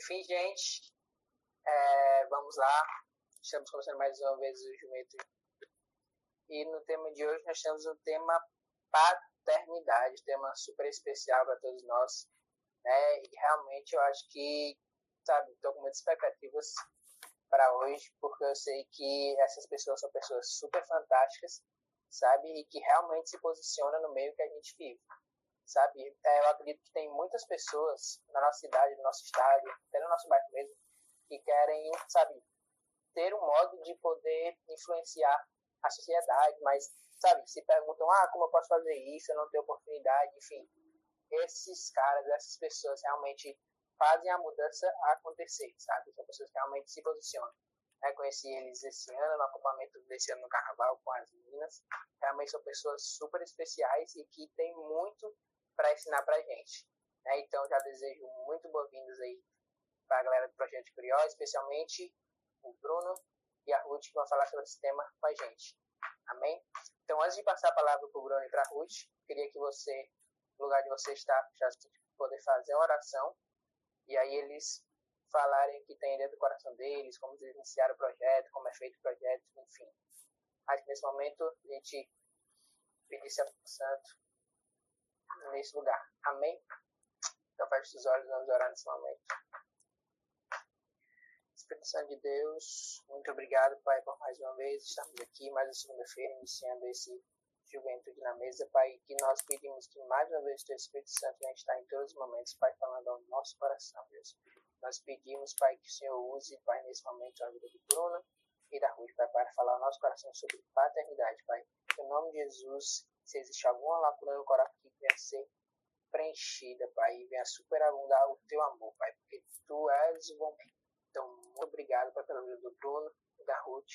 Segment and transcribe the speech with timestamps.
[0.00, 0.94] Enfim, gente,
[1.66, 2.86] é, vamos lá.
[3.42, 5.16] Estamos começando mais uma vez o Jumento.
[6.48, 8.40] E no tema de hoje nós temos o tema
[8.92, 12.28] paternidade, tema super especial para todos nós.
[12.84, 13.18] Né?
[13.24, 14.78] E realmente eu acho que,
[15.26, 16.72] sabe, estou com muitas expectativas
[17.50, 21.60] para hoje, porque eu sei que essas pessoas são pessoas super fantásticas,
[22.08, 22.48] sabe?
[22.60, 25.00] E que realmente se posicionam no meio que a gente vive
[25.68, 26.16] sabe?
[26.24, 30.08] É, eu acredito que tem muitas pessoas na nossa cidade, no nosso estado, até no
[30.08, 30.74] nosso bairro mesmo,
[31.28, 32.42] que querem, sabe,
[33.14, 35.46] ter um modo de poder influenciar
[35.82, 39.62] a sociedade, mas, sabe, se perguntam, ah, como eu posso fazer isso, eu não tenho
[39.62, 40.68] oportunidade, enfim.
[41.30, 43.58] Esses caras, essas pessoas realmente
[43.98, 46.12] fazem a mudança acontecer, sabe?
[46.12, 47.52] São pessoas que realmente se posicionam.
[48.04, 51.82] Eu conheci eles esse ano, no acampamento desse ano no Carnaval com as meninas.
[52.22, 55.36] Realmente são pessoas super especiais e que têm muito
[55.78, 56.84] para ensinar para a gente.
[57.24, 57.38] Né?
[57.38, 59.40] Então, já desejo muito boas-vindas aí
[60.08, 62.12] para a galera do Projeto Curioso, especialmente
[62.64, 63.14] o Bruno
[63.64, 65.78] e a Ruth, que vão falar sobre esse tema com a gente.
[66.26, 66.60] Amém?
[67.04, 69.58] Então, antes de passar a palavra para o Bruno e para a Ruth, queria que
[69.58, 70.10] você,
[70.58, 71.68] no lugar de você estar, já
[72.16, 73.36] poder fazer uma oração
[74.08, 74.84] e aí eles
[75.30, 78.74] falarem o que tem dentro do coração deles, como eles iniciaram o projeto, como é
[78.74, 79.88] feito o projeto, enfim.
[80.68, 82.10] Que nesse momento a gente
[83.08, 84.27] pedisse ao Santo
[85.52, 86.00] nesse lugar.
[86.24, 86.62] Amém?
[87.54, 89.20] Então feche os olhos vamos orar nesse momento.
[91.56, 95.74] Espírito Santo de Deus, muito obrigado, Pai, por mais uma vez estarmos aqui, mais uma
[95.74, 97.22] segunda-feira, iniciando esse
[97.70, 101.52] Juventude na Mesa, Pai, que nós pedimos que mais uma vez o Espírito Santo venha
[101.52, 104.38] estar em todos os momentos, Pai, falando ao nosso coração, Deus.
[104.80, 108.24] Nós pedimos, Pai, que o Senhor use, Pai, nesse momento a vida de Bruno
[108.70, 111.64] e Ruth, Pai, para falar ao nosso coração sobre paternidade, Pai.
[111.98, 115.48] Em nome de Jesus, se existe alguma lacuna no coração que venha ser
[116.10, 120.56] preenchida, Pai, e venha superabundar o teu amor, Pai, porque tu és o bom.
[121.10, 123.90] Então, muito obrigado, Pai, pela vida do Bruno e da Ruth.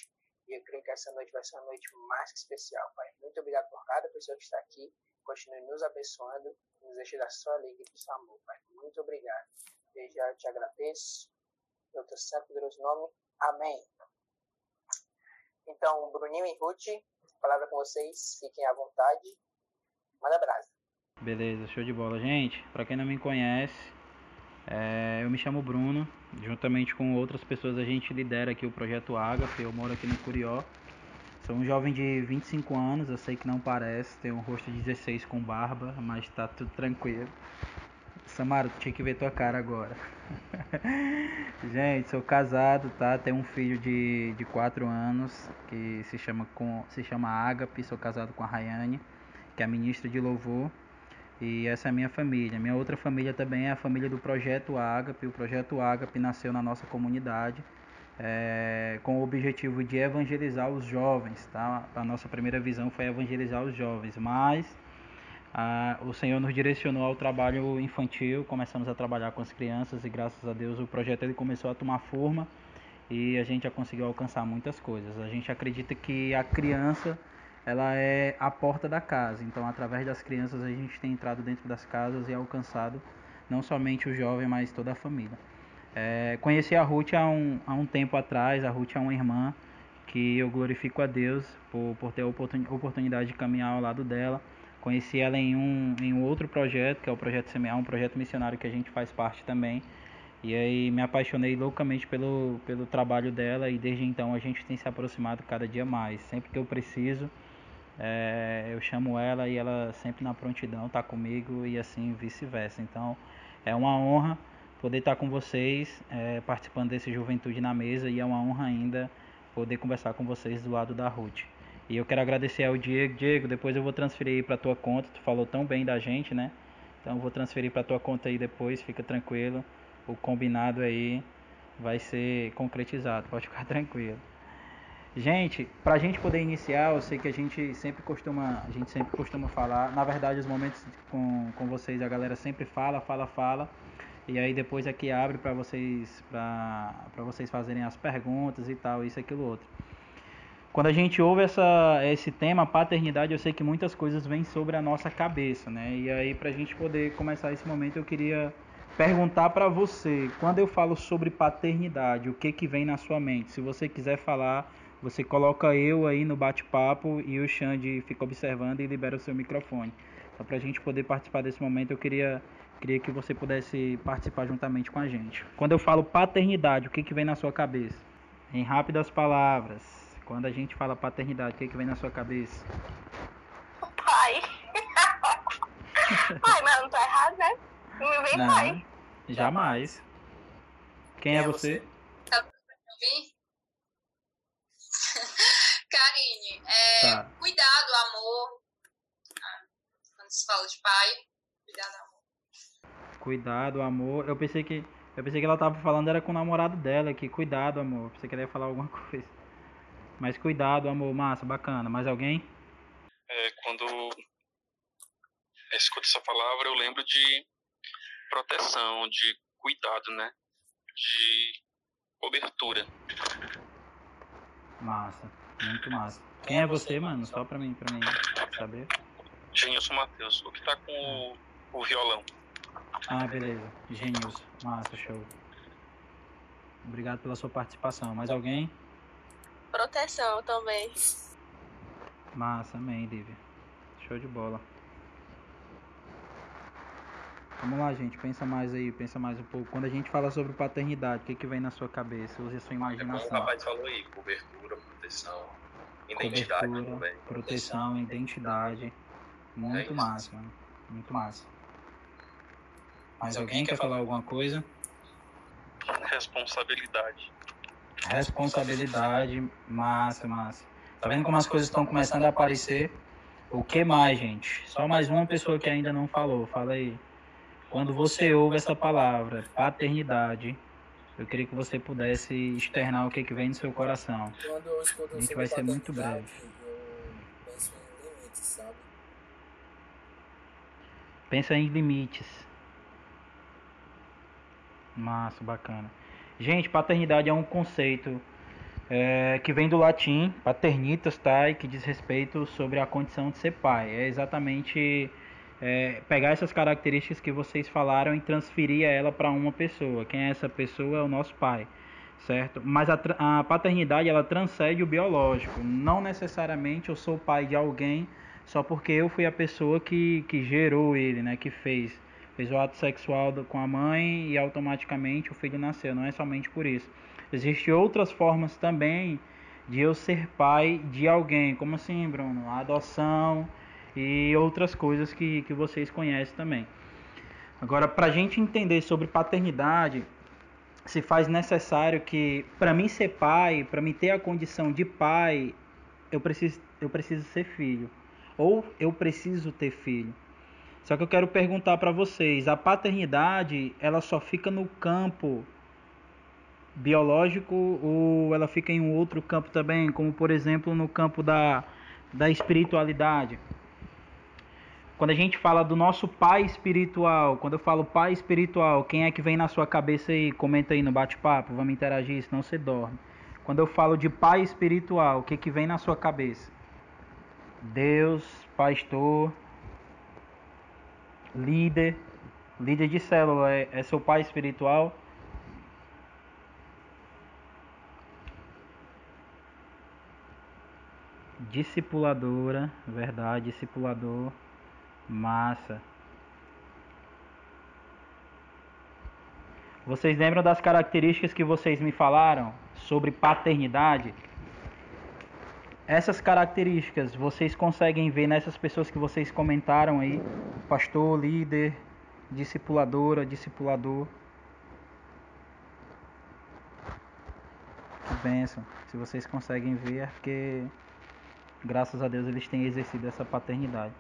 [0.48, 3.10] E eu creio que essa noite vai ser uma noite mais que especial, Pai.
[3.22, 4.94] Muito obrigado por cada pessoa que está aqui.
[5.24, 8.58] Continue nos abençoando, nos deixe da sua alegria e do seu amor, Pai.
[8.72, 9.48] Muito obrigado.
[9.94, 11.32] Desde já eu te agradeço.
[11.94, 13.14] No teu santo poderoso nome.
[13.40, 13.88] Amém.
[15.68, 17.02] Então, Bruninho e Ruth,
[17.42, 18.38] palavra com vocês.
[18.40, 19.36] Fiquem à vontade.
[20.22, 20.68] Manda brasa.
[21.22, 22.20] Beleza, show de bola.
[22.20, 23.74] Gente, para quem não me conhece,
[24.68, 26.08] é, eu me chamo Bruno.
[26.42, 29.62] Juntamente com outras pessoas, a gente lidera aqui o projeto Agape.
[29.62, 30.64] Eu moro aqui no Curió.
[31.46, 33.10] Sou um jovem de 25 anos.
[33.10, 36.72] Eu sei que não parece, tenho um rosto de 16 com barba, mas tá tudo
[36.72, 37.28] tranquilo.
[38.26, 39.96] Samara, tu tinha que ver tua cara agora.
[41.72, 43.18] Gente, sou casado, tá?
[43.18, 47.84] Tenho um filho de, de 4 anos que se chama, com, se chama Agape.
[47.84, 49.00] Sou casado com a Rayane,
[49.56, 50.70] que é ministra de louvor.
[51.42, 52.60] E essa é a minha família.
[52.60, 55.28] Minha outra família também é a família do Projeto Agape.
[55.28, 57.64] O Projeto Agape nasceu na nossa comunidade
[58.20, 61.46] é, com o objetivo de evangelizar os jovens.
[61.52, 61.84] Tá?
[61.96, 64.66] A nossa primeira visão foi evangelizar os jovens, mas
[65.54, 70.10] ah, o Senhor nos direcionou ao trabalho infantil, começamos a trabalhar com as crianças e
[70.10, 72.48] graças a Deus o projeto ele começou a tomar forma
[73.08, 75.16] e a gente já conseguiu alcançar muitas coisas.
[75.20, 77.20] A gente acredita que a criança
[77.68, 81.68] ela é a porta da casa, então através das crianças a gente tem entrado dentro
[81.70, 83.00] das casas e alcançado
[83.48, 85.38] não somente o jovem, mas toda a família.
[85.96, 89.54] É, conheci a Ruth há um, há um tempo atrás, a Ruth é uma irmã
[90.08, 94.42] que eu glorifico a Deus por, por ter a oportunidade de caminhar ao lado dela
[94.84, 98.18] Conheci ela em um, em um outro projeto, que é o Projeto Semear, um projeto
[98.18, 99.82] missionário que a gente faz parte também.
[100.44, 104.76] E aí me apaixonei loucamente pelo, pelo trabalho dela e desde então a gente tem
[104.76, 106.20] se aproximado cada dia mais.
[106.24, 107.32] Sempre que eu preciso,
[107.98, 112.82] é, eu chamo ela e ela sempre na prontidão está comigo e assim vice-versa.
[112.82, 113.16] Então
[113.66, 114.38] é uma honra
[114.82, 119.10] poder estar com vocês, é, participando desse Juventude na Mesa e é uma honra ainda
[119.56, 121.53] poder conversar com vocês do lado da Ruth.
[121.90, 123.16] E eu quero agradecer ao Diego.
[123.16, 125.10] Diego, depois eu vou transferir para tua conta.
[125.14, 126.52] Tu falou tão bem da gente, né?
[127.02, 129.64] Então eu vou transferir para tua conta aí depois, fica tranquilo.
[130.08, 131.22] O combinado aí
[131.80, 134.18] vai ser concretizado, pode ficar tranquilo.
[135.16, 138.90] Gente, para a gente poder iniciar, eu sei que a gente sempre costuma, a gente
[138.90, 139.92] sempre costuma falar.
[139.92, 143.70] Na verdade, os momentos com, com vocês, a galera sempre fala, fala, fala.
[144.28, 149.20] E aí depois aqui abre para vocês, para vocês fazerem as perguntas e tal, isso,
[149.20, 149.68] aquilo, outro.
[150.74, 154.76] Quando a gente ouve essa, esse tema, paternidade, eu sei que muitas coisas vêm sobre
[154.76, 155.96] a nossa cabeça, né?
[155.96, 158.52] E aí, para a gente poder começar esse momento, eu queria
[158.98, 163.52] perguntar para você, quando eu falo sobre paternidade, o que que vem na sua mente?
[163.52, 164.68] Se você quiser falar,
[165.00, 169.36] você coloca eu aí no bate-papo e o Xande fica observando e libera o seu
[169.36, 169.94] microfone.
[170.34, 172.42] Então, para a gente poder participar desse momento, eu queria
[172.84, 175.46] Queria que você pudesse participar juntamente com a gente.
[175.56, 177.98] Quando eu falo paternidade, o que, que vem na sua cabeça?
[178.54, 182.64] Em rápidas palavras, quando a gente fala paternidade, o que, que vem na sua cabeça?
[183.80, 184.42] Pai.
[186.42, 187.50] pai, mas não tá errado, né?
[188.00, 188.86] Não me vem Não, pai.
[189.30, 190.02] jamais.
[191.22, 191.80] Quem é você?
[193.00, 193.34] Vi?
[195.92, 197.30] Karine, é, Tá.
[197.40, 198.62] cuidado, amor.
[200.16, 201.08] Quando se fala de pai,
[201.66, 203.20] cuidado, amor.
[203.20, 204.28] Cuidado, amor.
[204.30, 204.84] Eu pensei que
[205.16, 207.28] eu pensei que ela tava falando era com o namorado dela aqui.
[207.30, 208.10] Cuidado, amor.
[208.12, 209.26] Pensei que ela ia falar alguma coisa.
[210.20, 211.14] Mas cuidado, amor.
[211.14, 211.90] Massa, bacana.
[211.90, 212.44] Mais alguém?
[213.30, 214.10] É, quando eu
[215.74, 217.46] escuto essa palavra, eu lembro de
[218.30, 220.32] proteção, de cuidado, né?
[220.96, 221.54] De
[222.20, 222.86] cobertura.
[224.82, 225.32] Massa.
[225.62, 226.22] Muito massa.
[226.46, 227.26] Quem é você, mano?
[227.26, 228.02] Só pra mim, pra mim
[228.58, 228.88] saber.
[229.54, 231.38] Genilson Matheus, o que tá com
[231.74, 232.24] o, o violão?
[233.08, 233.72] Ah, beleza.
[233.90, 234.44] Genilson.
[234.64, 235.24] Massa, show.
[236.86, 238.14] Obrigado pela sua participação.
[238.14, 238.70] Mais alguém?
[239.74, 240.92] Proteção também.
[242.36, 243.36] Massa, amém, Lívia.
[244.08, 244.62] Show de bola.
[247.60, 248.16] Vamos lá, gente.
[248.20, 249.66] Pensa mais aí, pensa mais um pouco.
[249.72, 252.40] Quando a gente fala sobre paternidade, o que, que vem na sua cabeça?
[252.44, 253.40] Use a sua É como o imaginação.
[253.40, 255.50] rapaz falou aí, cobertura, proteção,
[256.08, 257.16] identidade Cobertura, também.
[257.28, 258.94] proteção, identidade.
[259.56, 259.96] Muito isso.
[259.96, 260.54] massa, mano.
[260.92, 261.46] Muito massa.
[263.20, 264.64] Mais alguém quer falar alguma coisa?
[266.12, 267.32] Responsabilidade.
[268.10, 270.64] Responsabilidade, massa, massa.
[271.00, 272.92] Tá vendo como as coisas estão começando a aparecer?
[273.50, 274.64] O que mais, gente?
[274.68, 276.46] Só mais uma pessoa que ainda não falou.
[276.48, 276.98] Fala aí.
[277.70, 280.58] Quando você ouve essa palavra, paternidade,
[281.18, 284.34] eu queria que você pudesse externar o que, que vem no seu coração.
[284.46, 286.26] Quando eu escuto A gente vai ser muito breve.
[286.42, 288.74] Eu penso em limites, sabe?
[291.30, 292.28] Pensa em limites.
[294.96, 295.90] Massa, bacana.
[296.44, 298.20] Gente, paternidade é um conceito
[298.90, 301.50] é, que vem do latim, paternitas, tá?
[301.50, 303.90] E que diz respeito sobre a condição de ser pai.
[303.90, 305.10] É exatamente
[305.62, 310.04] é, pegar essas características que vocês falaram e transferir ela para uma pessoa.
[310.04, 311.66] Quem é essa pessoa é o nosso pai,
[312.28, 312.62] certo?
[312.62, 315.62] Mas a, a paternidade ela transcende o biológico.
[315.64, 318.06] Não necessariamente eu sou pai de alguém
[318.46, 321.38] só porque eu fui a pessoa que, que gerou ele, né?
[321.38, 322.03] Que fez.
[322.36, 325.94] Fez o ato sexual com a mãe e automaticamente o filho nasceu.
[325.94, 326.90] Não é somente por isso.
[327.32, 329.20] Existem outras formas também
[329.68, 331.56] de eu ser pai de alguém.
[331.56, 332.48] Como assim, Bruno?
[332.50, 333.48] A adoção
[333.96, 336.68] e outras coisas que, que vocês conhecem também.
[337.62, 340.04] Agora, para a gente entender sobre paternidade,
[340.86, 345.54] se faz necessário que, para mim ser pai, para mim ter a condição de pai,
[346.12, 347.90] eu preciso, eu preciso ser filho.
[348.38, 350.14] Ou eu preciso ter filho.
[350.84, 355.44] Só que eu quero perguntar para vocês, a paternidade, ela só fica no campo
[356.76, 361.64] biológico ou ela fica em um outro campo também, como por exemplo no campo da,
[362.12, 363.40] da espiritualidade?
[364.98, 369.12] Quando a gente fala do nosso pai espiritual, quando eu falo pai espiritual, quem é
[369.12, 370.32] que vem na sua cabeça aí?
[370.32, 372.98] Comenta aí no bate-papo, vamos interagir, senão você dorme.
[373.44, 376.52] Quando eu falo de pai espiritual, o que que vem na sua cabeça?
[377.62, 378.24] Deus,
[378.56, 379.32] pastor,
[381.36, 381.96] líder,
[382.60, 384.96] líder de célula, é, é seu pai espiritual?
[391.52, 394.32] Discipuladora, verdade, discipulador,
[395.10, 395.82] massa.
[399.86, 404.14] Vocês lembram das características que vocês me falaram sobre paternidade?
[405.88, 410.22] Essas características vocês conseguem ver nessas pessoas que vocês comentaram aí:
[410.70, 411.74] pastor, líder,
[412.32, 414.08] discipuladora, discipulador.
[418.08, 418.64] Que bênção.
[418.88, 420.64] Se vocês conseguem ver, é porque
[421.66, 423.94] graças a Deus eles têm exercido essa paternidade.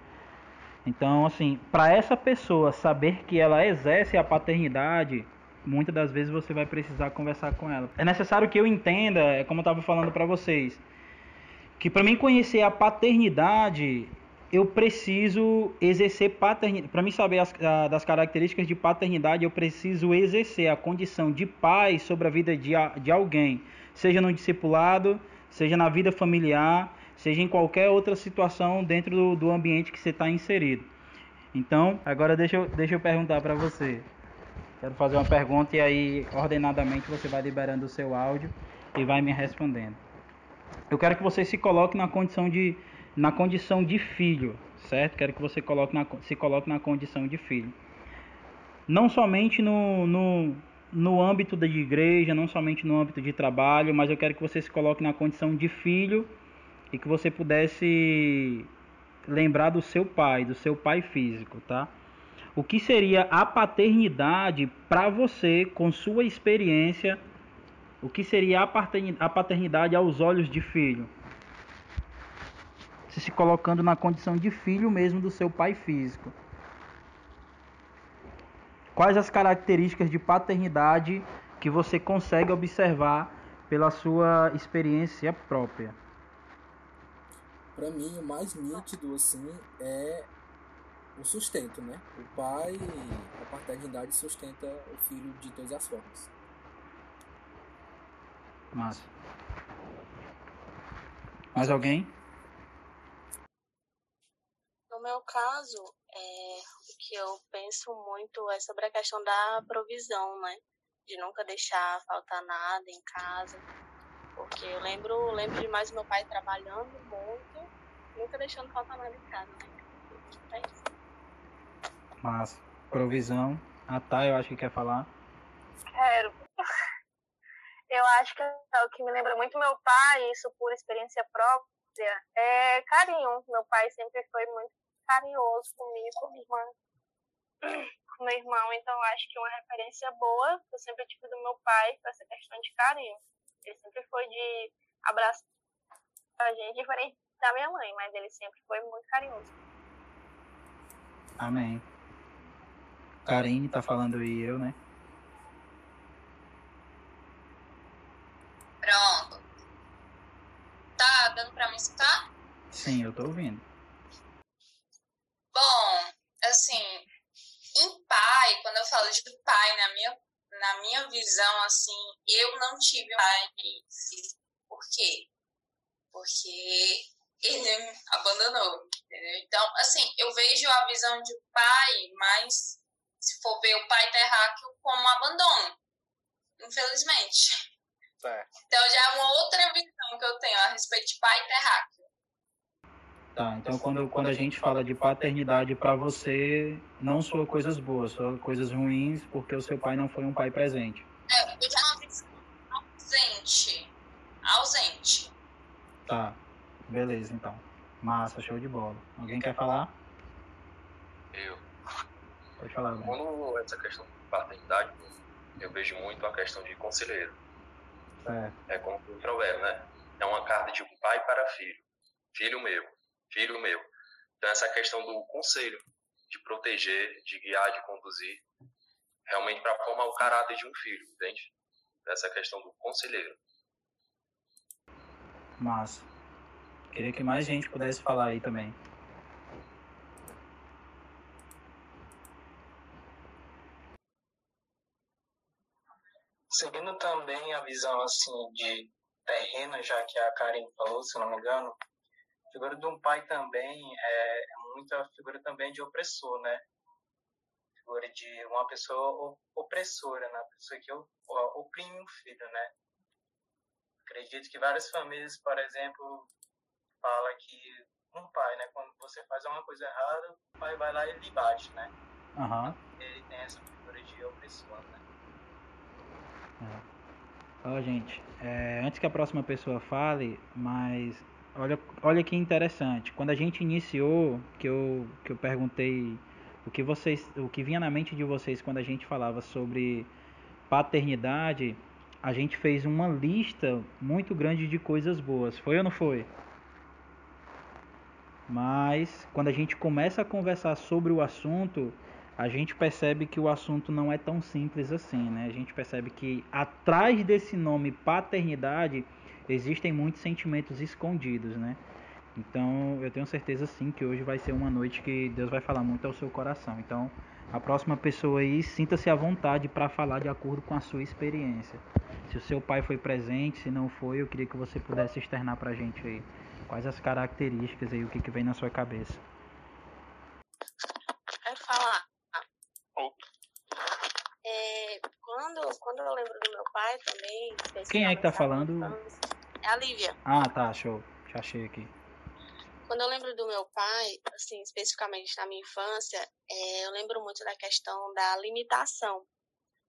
[0.85, 5.25] Então, assim, para essa pessoa saber que ela exerce a paternidade,
[5.65, 7.89] muitas das vezes você vai precisar conversar com ela.
[7.97, 10.77] É necessário que eu entenda, é como eu estava falando para vocês,
[11.79, 14.07] que para mim conhecer a paternidade,
[14.51, 16.91] eu preciso exercer paternidade.
[16.91, 21.45] Para mim saber as, a, das características de paternidade, eu preciso exercer a condição de
[21.45, 23.63] pai sobre a vida de, de alguém,
[23.93, 29.51] seja no discipulado, seja na vida familiar, seja em qualquer outra situação dentro do, do
[29.51, 30.85] ambiente que você está inserido.
[31.53, 34.03] Então, agora deixa eu, deixa eu perguntar para você.
[34.79, 38.51] Quero fazer uma pergunta e aí, ordenadamente, você vai liberando o seu áudio
[38.95, 39.95] e vai me respondendo.
[40.89, 42.75] Eu quero que você se coloque na condição de,
[43.15, 44.55] na condição de filho,
[44.89, 45.15] certo?
[45.17, 47.71] Quero que você coloque na, se coloque na condição de filho.
[48.87, 50.55] não somente no, no,
[50.91, 54.61] no âmbito da igreja, não somente no âmbito de trabalho, mas eu quero que você
[54.61, 56.27] se coloque na condição de filho
[56.91, 58.65] e que você pudesse
[59.27, 61.87] lembrar do seu pai, do seu pai físico, tá?
[62.55, 67.17] O que seria a paternidade para você, com sua experiência?
[68.03, 71.09] O que seria a paternidade aos olhos de filho?
[73.07, 76.29] Se se colocando na condição de filho mesmo do seu pai físico.
[78.93, 81.23] Quais as características de paternidade
[81.61, 83.33] que você consegue observar
[83.69, 85.95] pela sua experiência própria?
[87.73, 90.25] Para mim, o mais nítido assim é
[91.17, 91.97] o sustento, né?
[92.19, 92.77] O pai,
[93.41, 96.42] a paternidade sustenta o filho de todas as formas.
[98.73, 99.01] Massa.
[101.55, 102.07] Mais alguém?
[104.89, 110.39] No meu caso, é, o que eu penso muito é sobre a questão da provisão,
[110.41, 110.55] né?
[111.05, 113.59] De nunca deixar faltar nada em casa.
[114.35, 117.69] Porque eu lembro, lembro demais do meu pai trabalhando muito,
[118.17, 119.73] nunca deixando faltar nada em casa, né?
[120.53, 120.83] É isso.
[122.23, 123.59] Mas, provisão.
[123.87, 125.05] A Thay, eu acho que quer falar.
[125.91, 126.42] Quero.
[127.93, 132.23] Eu acho que é o que me lembra muito meu pai, isso por experiência própria,
[132.35, 133.43] é carinho.
[133.47, 134.73] Meu pai sempre foi muito
[135.07, 136.65] carinhoso comigo, com minha irmã,
[138.17, 138.73] com meu irmão.
[138.73, 142.59] Então, acho que uma referência boa eu sempre tive do meu pai foi essa questão
[142.61, 143.17] de carinho.
[143.63, 144.73] Ele sempre foi de
[145.03, 145.45] abraçar
[146.39, 149.53] a gente, diferente da minha mãe, mas ele sempre foi muito carinhoso.
[151.37, 151.79] Amém.
[153.23, 154.73] Karine tá falando e eu, né?
[158.83, 159.41] Pronto.
[160.97, 162.29] Tá dando pra me escutar?
[162.69, 163.63] Sim, eu tô ouvindo.
[165.53, 166.13] Bom,
[166.43, 166.83] assim,
[167.77, 170.21] em pai, quando eu falo de pai, na minha,
[170.59, 171.95] na minha visão, assim,
[172.27, 173.49] eu não tive pai
[174.67, 175.29] Por quê?
[176.11, 177.05] Porque
[177.41, 179.39] ele me abandonou, entendeu?
[179.45, 182.81] Então, assim, eu vejo a visão de pai, mas
[183.21, 185.79] se for ver o pai terráqueo como abandono,
[186.59, 187.72] infelizmente.
[188.25, 188.45] É.
[188.65, 192.03] Então já é uma outra visão que eu tenho a respeito de pai terráqueo.
[193.35, 198.11] Tá, então quando, quando a gente fala de paternidade para você, não soa coisas boas,
[198.11, 201.03] só coisas ruins, porque o seu pai não foi um pai presente.
[201.31, 202.27] É, eu já uma visão
[202.71, 203.91] ausente.
[204.43, 205.31] Ausente.
[206.07, 206.33] Tá,
[206.87, 207.59] beleza então.
[208.03, 208.95] Massa, show de bola.
[209.17, 209.91] Alguém quer falar?
[211.33, 211.57] Eu.
[212.59, 213.05] Pode falar, Bruno.
[213.05, 214.91] Quando essa questão de paternidade,
[215.59, 217.33] eu vejo muito a questão de conselheiro.
[218.27, 218.75] É.
[218.75, 219.85] É como o provérbio, né?
[220.19, 221.83] É uma carta de um pai para filho.
[222.35, 222.83] Filho meu,
[223.31, 223.79] filho meu.
[224.37, 225.77] Então essa questão do conselho,
[226.29, 228.37] de proteger, de guiar, de conduzir,
[229.27, 231.41] realmente para formar o caráter de um filho, entende?
[232.07, 233.35] Essa questão do conselheiro.
[235.59, 236.01] Massa.
[236.91, 238.73] Queria que mais gente pudesse falar aí também.
[246.53, 248.87] Seguindo também a visão assim de
[249.25, 253.25] terreno, já que a Karen falou, se não me engano, a figura de um pai
[253.25, 256.59] também é, é muito a figura também de opressor, né?
[257.79, 260.43] Figura de uma pessoa opressora, né?
[260.51, 260.91] Pessoa que
[261.59, 262.71] oprime um filho, né?
[264.05, 266.27] Acredito que várias famílias, por exemplo,
[267.01, 271.07] fala que um pai, né, quando você faz uma coisa errada, o pai vai lá
[271.07, 271.91] e lhe bate, né?
[272.37, 272.75] Aham.
[272.99, 275.02] Ele tem essa figura de opressor, né?
[277.65, 281.15] Ó, gente, é, antes que a próxima pessoa fale, mas
[281.55, 283.11] olha, olha que interessante.
[283.13, 286.17] Quando a gente iniciou, que eu, que eu perguntei
[286.65, 290.05] o que vocês, o que vinha na mente de vocês quando a gente falava sobre
[290.69, 291.75] paternidade,
[292.21, 295.57] a gente fez uma lista muito grande de coisas boas.
[295.59, 296.25] Foi ou não foi?
[298.47, 301.93] Mas quando a gente começa a conversar sobre o assunto,
[302.37, 305.45] a gente percebe que o assunto não é tão simples assim, né?
[305.45, 309.05] A gente percebe que atrás desse nome paternidade
[309.47, 311.75] existem muitos sentimentos escondidos, né?
[312.35, 315.83] Então, eu tenho certeza sim que hoje vai ser uma noite que Deus vai falar
[315.83, 316.79] muito ao seu coração.
[316.79, 317.11] Então,
[317.51, 321.79] a próxima pessoa aí, sinta-se à vontade para falar de acordo com a sua experiência.
[322.29, 325.57] Se o seu pai foi presente, se não foi, eu queria que você pudesse externar
[325.57, 326.23] pra gente aí
[326.67, 329.13] quais as características aí, o que, que vem na sua cabeça.
[331.43, 332.03] Quero falar.
[334.45, 336.63] É, quando, quando eu lembro do meu
[336.93, 337.85] pai também.
[337.89, 338.83] Quem é que tá falando?
[339.63, 340.15] É a Lívia.
[340.25, 341.01] Ah, tá, show.
[341.31, 341.87] Já achei aqui.
[342.87, 346.19] quando eu lembro do meu pai, assim, especificamente na minha infância,
[346.49, 349.25] é, eu lembro muito da questão da limitação.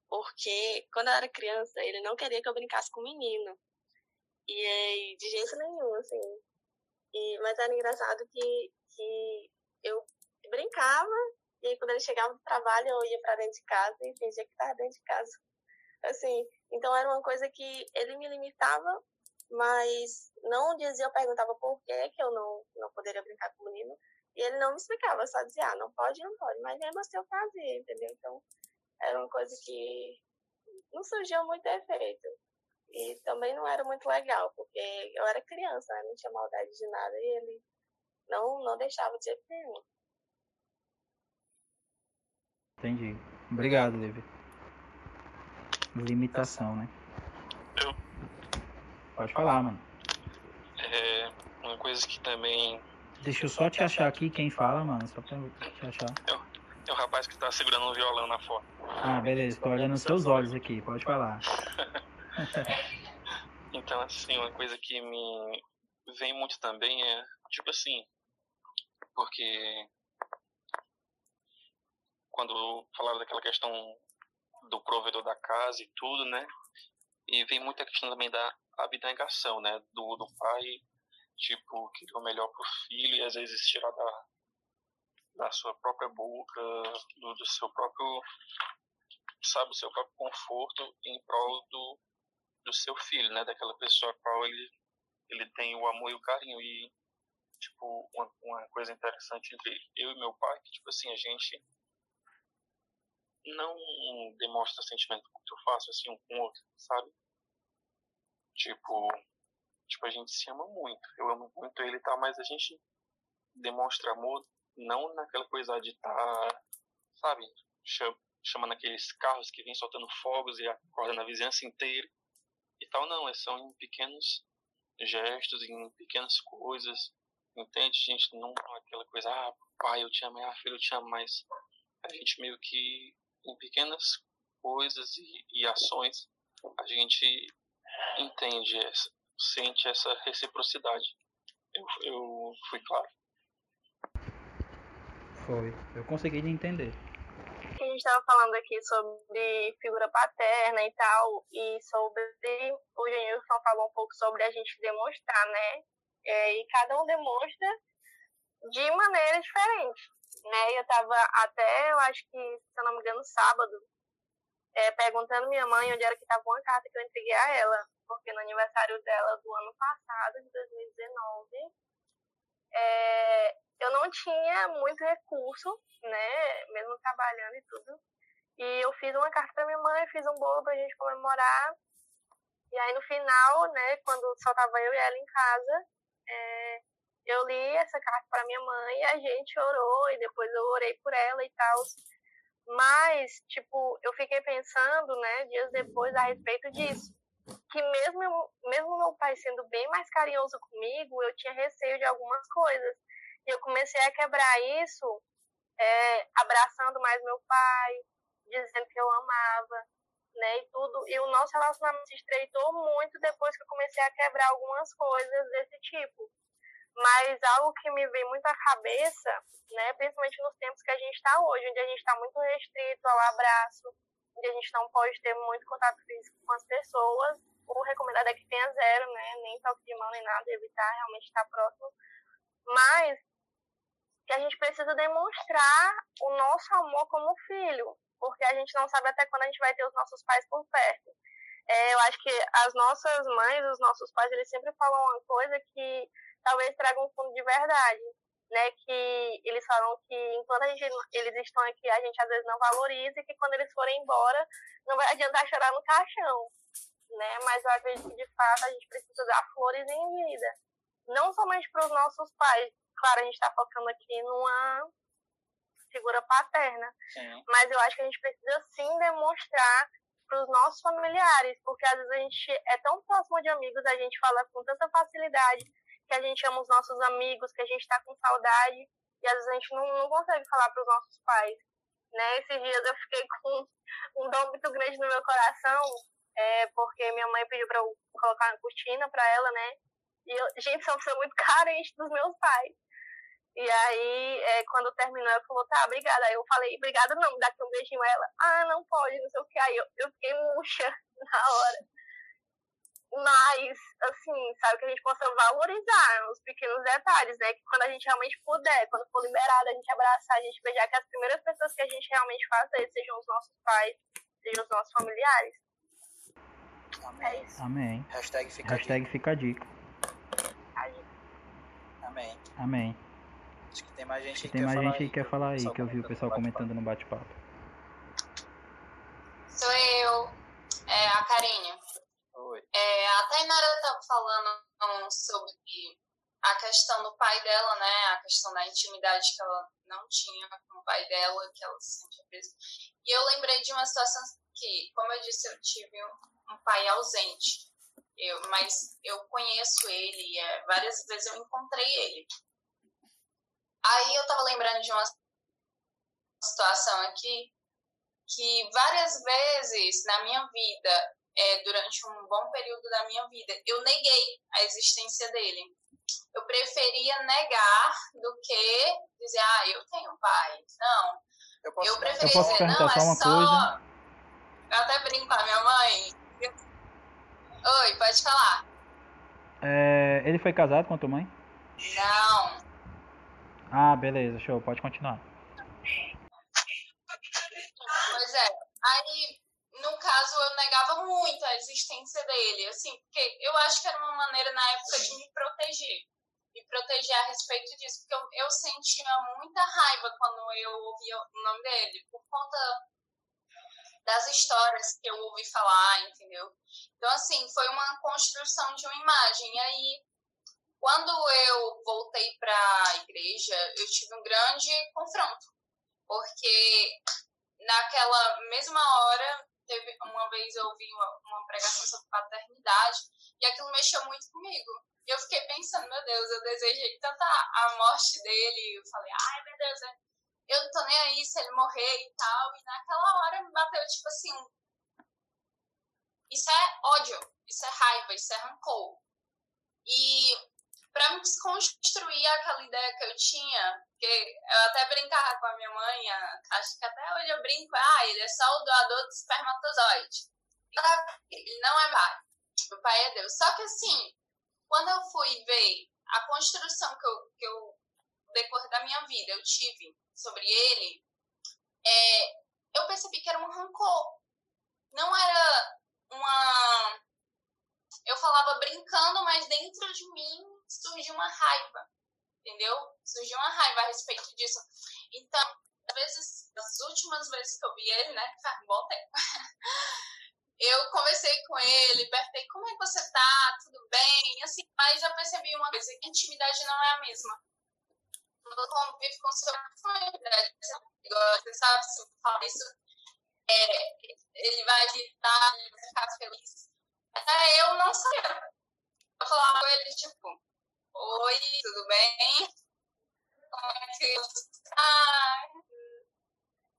[0.09, 3.59] Porque quando eu era criança, ele não queria que eu brincasse com menino.
[4.49, 6.21] E aí, de jeito nenhum, assim.
[7.13, 9.51] E, mas era engraçado que, que
[9.83, 10.05] eu
[10.51, 11.11] brincava,
[11.63, 14.45] e aí quando ele chegava do trabalho, eu ia para dentro de casa e fingia
[14.45, 15.33] que estava dentro de casa.
[16.05, 19.03] Assim, então era uma coisa que ele me limitava,
[19.51, 23.67] mas não dizia, eu perguntava por que, que eu não, não poderia brincar com o
[23.67, 23.97] menino,
[24.37, 27.17] e ele não me explicava, só dizia, ah, não pode, não pode, mas mesmo assim
[27.17, 28.09] eu fazia, entendeu?
[28.19, 28.43] Então,
[29.01, 30.19] era uma coisa que
[30.93, 32.29] não surgiu muito efeito.
[32.91, 36.03] E também não era muito legal, porque eu era criança, né?
[36.05, 37.63] não tinha maldade de nada, e ele
[38.29, 39.83] não, não deixava de jeito nenhum.
[42.79, 43.17] Entendi.
[43.51, 44.34] Obrigado, David.
[45.97, 46.89] Limitação, né?
[47.83, 47.95] Eu...
[49.17, 49.81] Pode falar, mano.
[50.79, 51.31] É
[51.63, 52.81] uma coisa que também.
[53.23, 55.07] Deixa eu só te achar aqui quem fala, mano.
[55.09, 55.39] Só pra
[55.71, 56.15] te achar.
[56.87, 58.67] É o rapaz que tá segurando um violão na foto.
[59.03, 59.61] Ah, beleza.
[59.61, 60.83] Tô olhando os seus olhos aqui.
[60.83, 61.41] Pode falar.
[63.73, 65.63] então, assim, uma coisa que me
[66.19, 68.05] vem muito também é, tipo assim,
[69.15, 69.89] porque
[72.31, 73.71] quando falaram daquela questão
[74.69, 76.47] do provedor da casa e tudo, né?
[77.27, 79.79] E vem muita questão também da abnegação, né?
[79.93, 80.63] Do, do pai,
[81.37, 84.25] tipo, querer o melhor pro filho e às vezes tirar da,
[85.37, 86.61] da sua própria boca,
[87.17, 88.21] do, do seu próprio,
[89.43, 91.99] sabe, do seu próprio conforto em prol do,
[92.67, 93.45] do seu filho, né?
[93.45, 94.71] Daquela pessoa a qual ele,
[95.31, 96.61] ele tem o amor e o carinho.
[96.61, 96.93] E,
[97.61, 101.63] tipo, uma, uma coisa interessante entre eu e meu pai, que, tipo assim, a gente
[103.47, 103.77] não
[104.39, 107.13] demonstra sentimento muito fácil assim um com o outro, sabe?
[108.55, 109.09] Tipo,
[109.89, 111.01] tipo a gente se ama muito.
[111.19, 112.81] Eu amo muito ele tal, mas a gente
[113.55, 114.47] demonstra amor
[114.77, 116.63] não naquela coisa de tá,
[117.17, 117.45] sabe,
[118.45, 122.09] chamando aqueles carros que vêm soltando fogos e acordando a vizinhança inteira
[122.81, 124.45] e tal, não, é são em pequenos
[125.01, 127.13] gestos, em pequenas coisas,
[127.57, 127.99] entende?
[128.09, 130.95] A gente não é aquela coisa, ah, pai, eu te amo, ah, filho, eu te
[130.95, 131.45] amo, mas
[132.05, 133.15] a gente meio que
[133.47, 134.03] em pequenas
[134.63, 136.29] coisas e, e ações
[136.79, 137.47] a gente
[138.19, 141.05] entende, essa, sente essa reciprocidade.
[141.75, 143.09] Eu, eu fui claro.
[145.47, 146.93] Foi, eu consegui entender.
[147.81, 152.23] A gente estava falando aqui sobre figura paterna e tal, e sobre.
[152.97, 155.85] O Genilson falou um pouco sobre a gente demonstrar, né?
[156.27, 157.69] É, e cada um demonstra
[158.71, 160.14] de maneira diferente
[160.45, 160.79] né?
[160.79, 163.83] Eu tava até, eu acho que, se eu não me engano, sábado,
[164.75, 167.87] é, perguntando minha mãe onde era que estava uma carta que eu entreguei a ela,
[168.07, 171.49] porque no aniversário dela do ano passado, de 2019,
[172.75, 176.65] é, eu não tinha muito recurso, né?
[176.67, 178.01] Mesmo trabalhando e tudo.
[178.59, 181.75] E eu fiz uma carta para minha mãe, fiz um bolo pra gente comemorar.
[182.73, 185.87] E aí no final, né, quando só tava eu e ela em casa,
[186.29, 186.83] é,
[187.27, 190.95] eu li essa carta para minha mãe e a gente orou e depois eu orei
[191.03, 191.83] por ela e tal.
[192.67, 197.13] Mas, tipo, eu fiquei pensando, né, dias depois a respeito disso.
[197.71, 202.47] Que mesmo, mesmo meu pai sendo bem mais carinhoso comigo, eu tinha receio de algumas
[202.49, 202.97] coisas.
[203.47, 205.23] E eu comecei a quebrar isso,
[205.79, 208.01] é, abraçando mais meu pai,
[208.47, 209.87] dizendo que eu amava,
[210.37, 211.05] né, e tudo.
[211.09, 215.51] E o nosso relacionamento se estreitou muito depois que eu comecei a quebrar algumas coisas
[215.51, 216.31] desse tipo.
[216.97, 221.15] Mas algo que me vem muito à cabeça, né, principalmente nos tempos que a gente
[221.17, 223.95] está hoje, onde a gente está muito restrito ao abraço,
[224.37, 228.35] onde a gente não pode ter muito contato físico com as pessoas, o recomendado é
[228.35, 231.93] que tenha zero, né, nem toque de mão nem nada, evitar realmente estar próximo.
[232.67, 233.19] Mas
[234.27, 239.09] que a gente precisa demonstrar o nosso amor como filho, porque a gente não sabe
[239.09, 241.11] até quando a gente vai ter os nossos pais por perto.
[241.69, 242.31] É, eu acho que
[242.67, 246.11] as nossas mães, os nossos pais, eles sempre falam uma coisa que
[246.45, 248.03] talvez traga um fundo de verdade,
[248.51, 248.71] né?
[248.71, 252.59] Que eles falam que enquanto a gente, eles estão aqui, a gente às vezes não
[252.59, 254.47] valoriza e que quando eles forem embora,
[254.87, 256.51] não vai adiantar chorar no caixão,
[257.11, 257.39] né?
[257.45, 260.55] Mas eu acredito que de fato a gente precisa dar flores em vida,
[261.09, 262.73] não somente para os nossos pais.
[262.97, 264.91] Claro, a gente está focando aqui numa
[265.91, 267.45] figura paterna, sim.
[267.47, 269.91] mas eu acho que a gente precisa sim demonstrar
[270.29, 273.97] para os nossos familiares, porque às vezes a gente é tão próximo de amigos, a
[273.97, 275.65] gente fala com tanta facilidade,
[276.09, 278.89] que a gente ama os nossos amigos, que a gente está com saudade,
[279.23, 281.59] e às vezes a gente não, não consegue falar para os nossos pais.
[282.13, 282.39] Né?
[282.39, 283.67] Esses dias eu fiquei com
[284.25, 285.83] um dom muito grande no meu coração,
[286.37, 289.73] é, porque minha mãe pediu para eu colocar uma cortina para ela, né?
[290.27, 292.73] E eu, gente, sou uma muito carente dos meus pais.
[293.57, 296.27] E aí, é, quando terminou, ela falou, tá, obrigada.
[296.27, 298.03] Aí eu falei, obrigada não, dá aqui um beijinho.
[298.03, 299.59] Aí ela, ah, não pode, não sei o que.
[299.61, 301.79] Aí eu, eu fiquei murcha na hora.
[303.17, 307.55] Mas, assim, sabe, que a gente possa valorizar os pequenos detalhes, né?
[307.55, 310.89] Que quando a gente realmente puder, quando for liberada, a gente abraçar, a gente beijar,
[310.89, 313.97] que as primeiras pessoas que a gente realmente faça sejam os nossos pais,
[314.43, 315.55] sejam os nossos familiares.
[317.05, 317.29] Amém.
[317.29, 317.63] É isso.
[317.63, 318.07] Amém.
[318.11, 319.67] Hashtag fica Hashtag fica a dica.
[322.15, 322.39] Amém.
[322.59, 322.97] Amém.
[323.73, 325.11] Acho que tem mais gente Acho que que tem quer mais falar gente que aí,
[325.11, 327.27] quer falar aí, que eu vi o pessoal comentando no bate-papo.
[329.49, 330.31] Sou eu,
[330.87, 331.75] é, a Karine.
[332.35, 332.63] Oi.
[332.73, 335.53] É, a Tainara estava falando sobre
[336.43, 338.07] a questão do pai dela, né?
[338.07, 342.01] A questão da intimidade que ela não tinha com o pai dela, que ela se
[342.01, 342.55] sentia presa.
[343.05, 344.23] E eu lembrei de uma situação
[344.55, 347.73] que, como eu disse, eu tive um pai ausente.
[348.17, 352.27] Eu, mas eu conheço ele, é, várias vezes eu encontrei ele.
[353.85, 355.05] Aí eu tava lembrando de uma
[356.43, 357.53] situação aqui
[358.27, 363.83] que várias vezes na minha vida, é, durante um bom período da minha vida, eu
[363.83, 365.75] neguei a existência dele.
[366.35, 368.85] Eu preferia negar do que
[369.19, 370.59] dizer, ah, eu tenho um pai.
[370.81, 371.19] Não.
[371.65, 373.25] Eu posso, Eu preferia Eu posso dizer, perguntar não, só é uma só.
[373.25, 373.83] coisa?
[374.71, 376.13] Eu até brinco com a minha mãe.
[377.83, 378.67] Oi, pode falar.
[379.63, 381.27] É, ele foi casado com a tua mãe?
[381.97, 382.65] Não.
[383.73, 385.19] Ah, beleza, show, pode continuar.
[388.13, 388.49] Pois é.
[388.85, 389.41] Aí,
[389.85, 394.17] no caso, eu negava muito a existência dele, assim, porque eu acho que era uma
[394.17, 396.01] maneira na época de me proteger.
[396.55, 401.43] Me proteger a respeito disso, porque eu, eu sentia muita raiva quando eu ouvia o
[401.43, 402.59] nome dele, por conta
[404.05, 406.51] das histórias que eu ouvi falar, entendeu?
[406.97, 409.55] Então, assim, foi uma construção de uma imagem.
[409.55, 410.05] E aí,
[410.81, 415.47] quando eu voltei para a igreja, eu tive um grande confronto,
[416.07, 417.03] porque
[417.61, 422.99] naquela mesma hora, teve uma vez eu ouvi uma, uma pregação sobre paternidade
[423.41, 424.71] e aquilo mexeu muito comigo.
[425.07, 428.79] E eu fiquei pensando, meu Deus, eu desejei tanta a morte dele.
[428.79, 429.81] Eu falei, ai meu Deus,
[430.49, 432.57] eu não tô nem aí se ele morrer e tal.
[432.57, 434.33] E naquela hora me bateu tipo assim:
[436.31, 438.99] isso é ódio, isso é raiva, isso é rancor.
[439.87, 440.37] E
[440.93, 445.71] para me desconstruir aquela ideia que eu tinha, porque eu até brincava com a minha
[445.71, 446.11] mãe,
[446.53, 450.19] acho que até hoje eu brinco, ah, ele é só o doador de espermatozoide.
[451.31, 452.17] Ele não é pai.
[452.73, 453.37] O pai é Deus.
[453.37, 454.15] Só que assim,
[454.69, 457.79] quando eu fui ver a construção que eu, que eu
[458.35, 461.03] decorrer da minha vida, eu tive sobre ele,
[461.87, 462.33] é,
[462.75, 464.21] eu percebi que era um rancor.
[464.93, 465.79] Não era
[466.11, 467.01] uma.
[468.05, 471.89] Eu falava brincando, mas dentro de mim surgiu uma raiva,
[472.45, 472.77] entendeu?
[473.05, 474.61] Surgiu uma raiva a respeito disso.
[475.13, 475.57] Então,
[475.89, 479.11] às vezes, as últimas vezes que eu vi ele, né, faz um bom tempo,
[480.61, 485.11] eu conversei com ele, perguntei como é que você tá, tudo bem, assim, mas já
[485.15, 487.43] percebi uma coisa, que a intimidade não é a mesma.
[488.45, 490.55] Quando convive com seu intimidade,
[491.43, 492.77] você sabe se eu falar isso,
[493.51, 493.95] é,
[494.35, 496.71] ele vai gritar, ele vai ficar feliz.
[497.15, 498.53] Até eu não sabia.
[499.21, 500.43] Eu falava com ele, tipo,
[500.95, 502.49] oi, tudo bem?
[503.51, 505.51] Como é que você tá?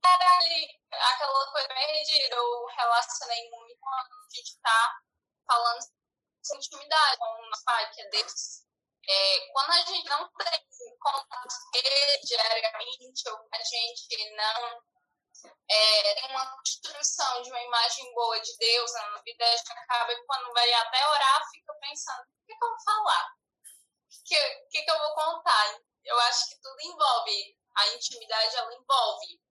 [0.05, 4.99] Era ali, aquela coisa bem eu relacionei muito quando a gente tá
[5.47, 8.65] falando de intimidade com nosso pai, que é.
[9.07, 14.83] É, quando a gente não tem contato com diariamente, ou a gente não
[15.69, 20.15] é, tem uma construção de uma imagem boa de Deus na vida, a gente acaba
[20.25, 23.44] quando vai até orar, fica pensando, o que, que eu vou falar?
[24.25, 24.35] Que,
[24.69, 25.79] que, que eu vou contar?
[26.03, 29.41] Eu acho que tudo envolve, a intimidade ela envolve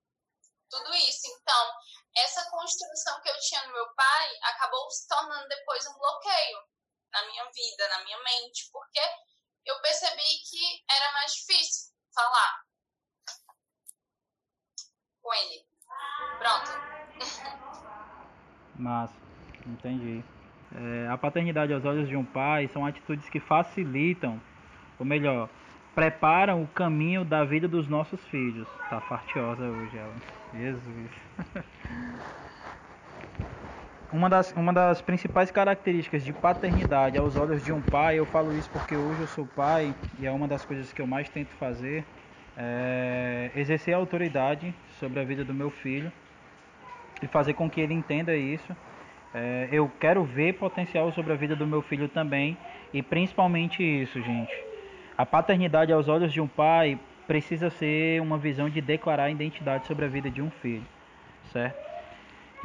[0.71, 1.27] tudo isso.
[1.27, 1.73] Então,
[2.17, 6.59] essa construção que eu tinha no meu pai acabou se tornando depois um bloqueio
[7.13, 9.01] na minha vida, na minha mente, porque
[9.65, 12.65] eu percebi que era mais difícil falar
[15.23, 15.67] com ele.
[16.39, 16.71] Pronto.
[18.77, 19.15] Massa,
[19.67, 20.34] entendi.
[20.75, 24.41] É, a paternidade aos olhos de um pai são atitudes que facilitam,
[24.99, 25.49] ou melhor,
[25.95, 28.67] preparam o caminho da vida dos nossos filhos.
[28.91, 30.15] Tá fartiosa hoje ela.
[30.53, 31.11] Jesus.
[34.13, 38.57] Uma das, uma das principais características de paternidade aos olhos de um pai, eu falo
[38.57, 41.49] isso porque hoje eu sou pai e é uma das coisas que eu mais tento
[41.59, 42.05] fazer,
[42.57, 46.13] é exercer autoridade sobre a vida do meu filho
[47.21, 48.77] e fazer com que ele entenda isso.
[49.35, 52.57] É, eu quero ver potencial sobre a vida do meu filho também
[52.93, 54.55] e principalmente isso, gente.
[55.19, 59.87] A paternidade aos olhos de um pai precisa ser uma visão de declarar a identidade
[59.89, 60.87] sobre a vida de um filho,
[61.53, 61.83] certo?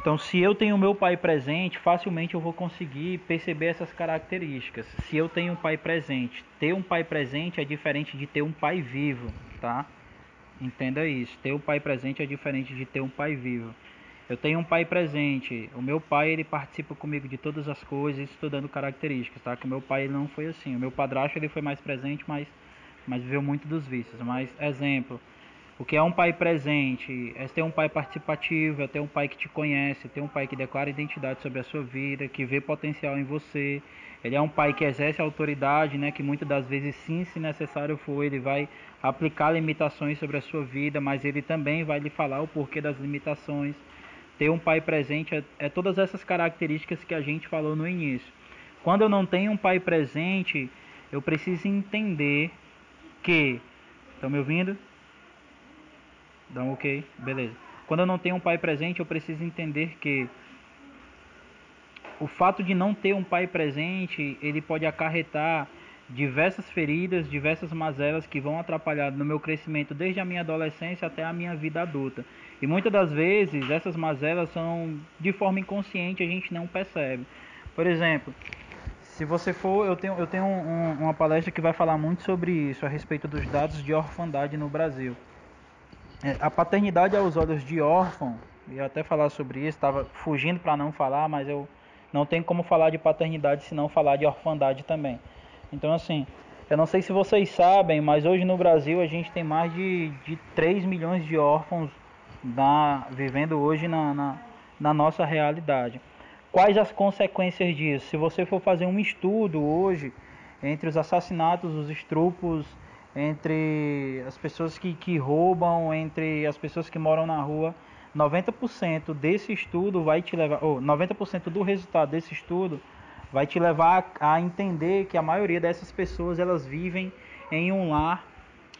[0.00, 4.86] Então, se eu tenho meu pai presente, facilmente eu vou conseguir perceber essas características.
[5.08, 8.52] Se eu tenho um pai presente, ter um pai presente é diferente de ter um
[8.52, 9.30] pai vivo,
[9.60, 9.84] tá?
[10.60, 11.36] Entenda isso.
[11.42, 13.74] Ter um pai presente é diferente de ter um pai vivo.
[14.30, 15.68] Eu tenho um pai presente.
[15.74, 19.56] O meu pai ele participa comigo de todas as coisas, estudando características, tá?
[19.56, 20.76] Que o meu pai não foi assim.
[20.76, 22.46] O meu padrasto ele foi mais presente, mas
[23.08, 24.20] mas viveu muito dos vícios.
[24.22, 25.20] Mas exemplo,
[25.80, 27.32] o que é um pai presente?
[27.34, 30.28] É ter um pai participativo, é ter um pai que te conhece, é ter um
[30.28, 33.82] pai que declara identidade sobre a sua vida, que vê potencial em você.
[34.22, 36.12] Ele é um pai que exerce autoridade, né?
[36.12, 38.68] Que muitas das vezes, sim, se necessário for, ele vai
[39.02, 42.96] aplicar limitações sobre a sua vida, mas ele também vai lhe falar o porquê das
[42.96, 43.74] limitações.
[44.40, 48.26] Ter um pai presente é, é todas essas características que a gente falou no início.
[48.82, 50.70] Quando eu não tenho um pai presente,
[51.12, 52.50] eu preciso entender
[53.22, 53.60] que.
[54.14, 54.78] Estão me ouvindo?
[56.48, 57.04] Dá um ok?
[57.18, 57.52] Beleza.
[57.86, 60.26] Quando eu não tenho um pai presente, eu preciso entender que
[62.18, 65.68] o fato de não ter um pai presente, ele pode acarretar
[66.10, 71.24] diversas feridas, diversas mazelas que vão atrapalhar no meu crescimento desde a minha adolescência até
[71.24, 72.24] a minha vida adulta.
[72.60, 77.24] E muitas das vezes essas mazelas são de forma inconsciente, a gente não percebe.
[77.74, 78.34] Por exemplo,
[79.00, 82.52] se você for, eu tenho, eu tenho um, uma palestra que vai falar muito sobre
[82.52, 85.16] isso, a respeito dos dados de orfandade no Brasil.
[86.22, 88.36] É, a paternidade aos olhos de órfão,
[88.68, 91.68] ia até falar sobre isso, estava fugindo para não falar, mas eu
[92.12, 95.20] não tenho como falar de paternidade se não falar de orfandade também.
[95.72, 96.26] Então, assim,
[96.68, 100.10] eu não sei se vocês sabem, mas hoje no Brasil a gente tem mais de,
[100.24, 101.90] de 3 milhões de órfãos
[102.42, 104.36] na, vivendo hoje na, na,
[104.78, 106.00] na nossa realidade.
[106.52, 108.06] Quais as consequências disso?
[108.06, 110.12] Se você for fazer um estudo hoje
[110.62, 112.66] entre os assassinatos, os estrupos,
[113.14, 117.74] entre as pessoas que, que roubam, entre as pessoas que moram na rua,
[118.16, 122.80] 90% desse estudo vai te levar, ou 90% do resultado desse estudo
[123.32, 127.12] vai te levar a entender que a maioria dessas pessoas elas vivem
[127.50, 128.24] em um lar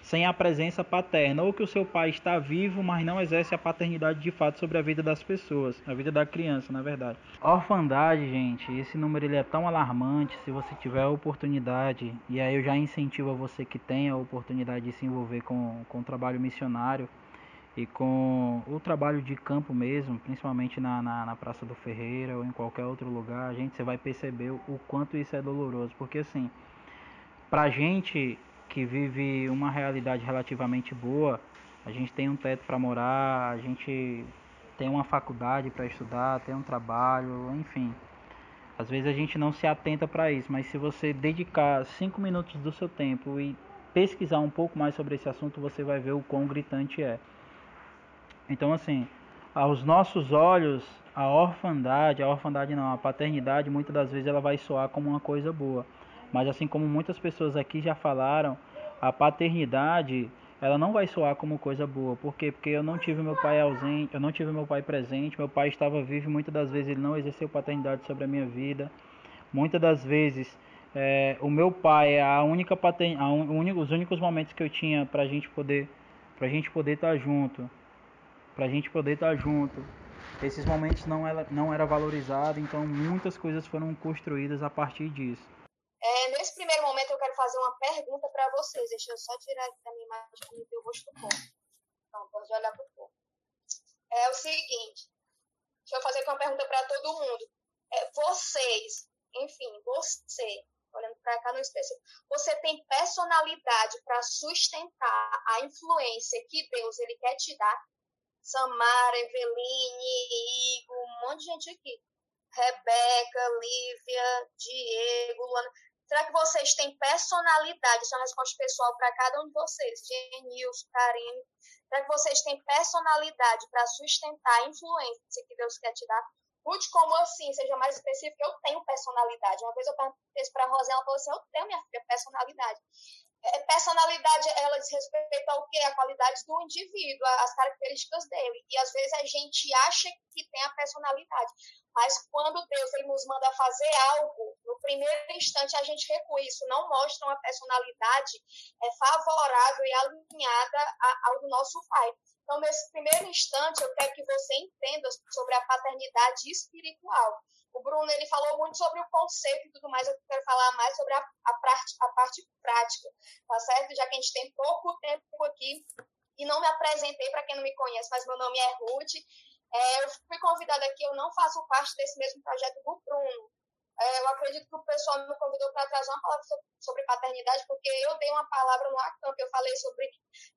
[0.03, 3.59] sem a presença paterna, ou que o seu pai está vivo, mas não exerce a
[3.59, 7.19] paternidade de fato sobre a vida das pessoas, a vida da criança, na verdade.
[7.41, 12.57] Orfandade, gente, esse número ele é tão alarmante, se você tiver a oportunidade, e aí
[12.57, 16.05] eu já incentivo a você que tenha a oportunidade de se envolver com, com o
[16.05, 17.09] trabalho missionário
[17.77, 22.45] e com o trabalho de campo mesmo, principalmente na, na, na Praça do Ferreira ou
[22.45, 26.19] em qualquer outro lugar, a gente você vai perceber o quanto isso é doloroso, porque
[26.19, 26.51] assim,
[27.49, 31.41] pra gente que vive uma realidade relativamente boa,
[31.85, 34.25] a gente tem um teto para morar, a gente
[34.77, 37.95] tem uma faculdade para estudar, tem um trabalho, enfim.
[38.79, 42.55] Às vezes a gente não se atenta para isso, mas se você dedicar cinco minutos
[42.61, 43.55] do seu tempo e
[43.93, 47.19] pesquisar um pouco mais sobre esse assunto, você vai ver o quão gritante é.
[48.51, 49.07] Então, assim,
[49.55, 50.85] aos nossos olhos,
[51.15, 55.21] a orfandade, a orfandade não, a paternidade, muitas das vezes ela vai soar como uma
[55.21, 55.87] coisa boa.
[56.33, 58.59] Mas assim como muitas pessoas aqui já falaram,
[59.01, 60.29] a paternidade
[60.61, 62.17] ela não vai soar como coisa boa.
[62.17, 62.51] Por quê?
[62.51, 65.69] Porque eu não tive meu pai ausente, eu não tive meu pai presente, meu pai
[65.69, 68.91] estava vivo e muitas das vezes ele não exerceu paternidade sobre a minha vida.
[69.53, 70.59] Muitas das vezes
[70.95, 74.69] é, o meu pai é a única pater, a un, os únicos momentos que eu
[74.69, 75.89] tinha para gente poder
[76.43, 77.19] gente poder estar tá
[78.61, 79.81] junto, pra gente poder estar tá junto.
[80.43, 85.43] Esses momentos não era, não era valorizado, então muitas coisas foram construídas a partir disso.
[86.03, 88.89] É, nesse primeiro momento, eu quero fazer uma pergunta para vocês.
[88.89, 91.43] Deixa eu só tirar aqui da minha imagem para ver o rosto do povo.
[92.09, 93.13] Então, pode olhar para o povo.
[94.13, 95.09] É o seguinte:
[95.85, 97.51] deixa eu fazer uma pergunta para todo mundo.
[97.93, 105.61] É, vocês, enfim, você, olhando para cá no específico, você tem personalidade para sustentar a
[105.61, 107.77] influência que Deus ele quer te dar?
[108.43, 112.03] Samara, Eveline, Igor, um monte de gente aqui.
[112.53, 115.71] Rebeca, Lívia, Diego, Luana.
[116.09, 118.03] Será que vocês têm personalidade?
[118.03, 120.01] Isso é uma resposta pessoal para cada um de vocês.
[120.07, 121.45] Genilson, Karine.
[121.89, 126.23] Será que vocês têm personalidade para sustentar a influência que Deus quer te dar?
[126.67, 127.53] Ruth, como assim?
[127.53, 129.65] Seja mais específico, eu tenho personalidade.
[129.65, 132.81] Uma vez eu perguntei isso para a Rosana, ela falou assim, eu tenho, minha personalidade.
[133.43, 135.79] É, personalidade, ela diz respeito ao quê?
[135.79, 138.65] A qualidade do indivíduo, as características dele.
[138.69, 141.53] E às vezes a gente acha que tem a personalidade.
[141.95, 146.41] Mas quando Deus ele nos manda fazer algo, no primeiro instante a gente recua.
[146.43, 148.43] Isso não mostra uma personalidade
[148.83, 152.13] é, favorável e alinhada ao nosso Pai.
[152.43, 157.41] Então, nesse primeiro instante, eu quero que você entenda sobre a paternidade espiritual.
[157.73, 160.95] O Bruno ele falou muito sobre o conceito e tudo mais, eu quero falar mais
[160.97, 163.09] sobre a, a, parte, a parte prática,
[163.49, 163.95] tá certo?
[163.95, 165.85] Já que a gente tem pouco tempo aqui
[166.39, 169.15] e não me apresentei para quem não me conhece, mas meu nome é Ruth.
[169.73, 173.51] É, eu fui convidada aqui, eu não faço parte desse mesmo projeto do Bruno.
[174.01, 176.45] É, eu acredito que o pessoal me convidou para trazer uma palavra
[176.81, 180.11] sobre paternidade, porque eu dei uma palavra no Acamp, eu falei sobre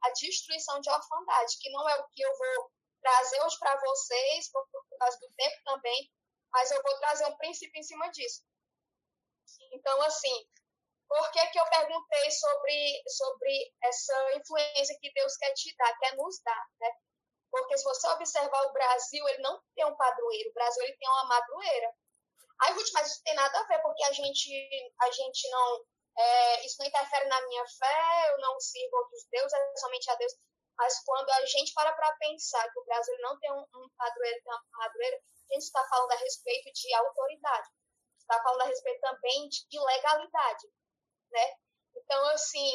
[0.03, 2.71] a destruição de orfandade, que não é o que eu vou
[3.01, 6.09] trazer hoje para vocês, por, por causa do tempo também,
[6.53, 8.43] mas eu vou trazer um princípio em cima disso.
[9.71, 10.47] Então, assim,
[11.07, 16.15] por que, que eu perguntei sobre, sobre essa influência que Deus quer te dar, quer
[16.15, 16.89] nos dar, né?
[17.51, 21.07] Porque se você observar o Brasil, ele não tem um padroeiro, o Brasil ele tem
[21.07, 21.93] uma madroeira.
[22.61, 25.85] Aí, Ruth, mas isso tem nada a ver, porque a gente, a gente não.
[26.17, 30.15] É, isso não interfere na minha fé, eu não sirvo outros deuses, é somente a
[30.15, 30.33] Deus.
[30.77, 34.41] Mas quando a gente para para pensar que o Brasil não tem um, um padroeiro,
[34.43, 37.69] tem uma padroeira, a gente está falando a respeito de autoridade,
[38.19, 40.67] está falando a respeito também de legalidade,
[41.31, 41.55] né?
[41.95, 42.71] Então, assim,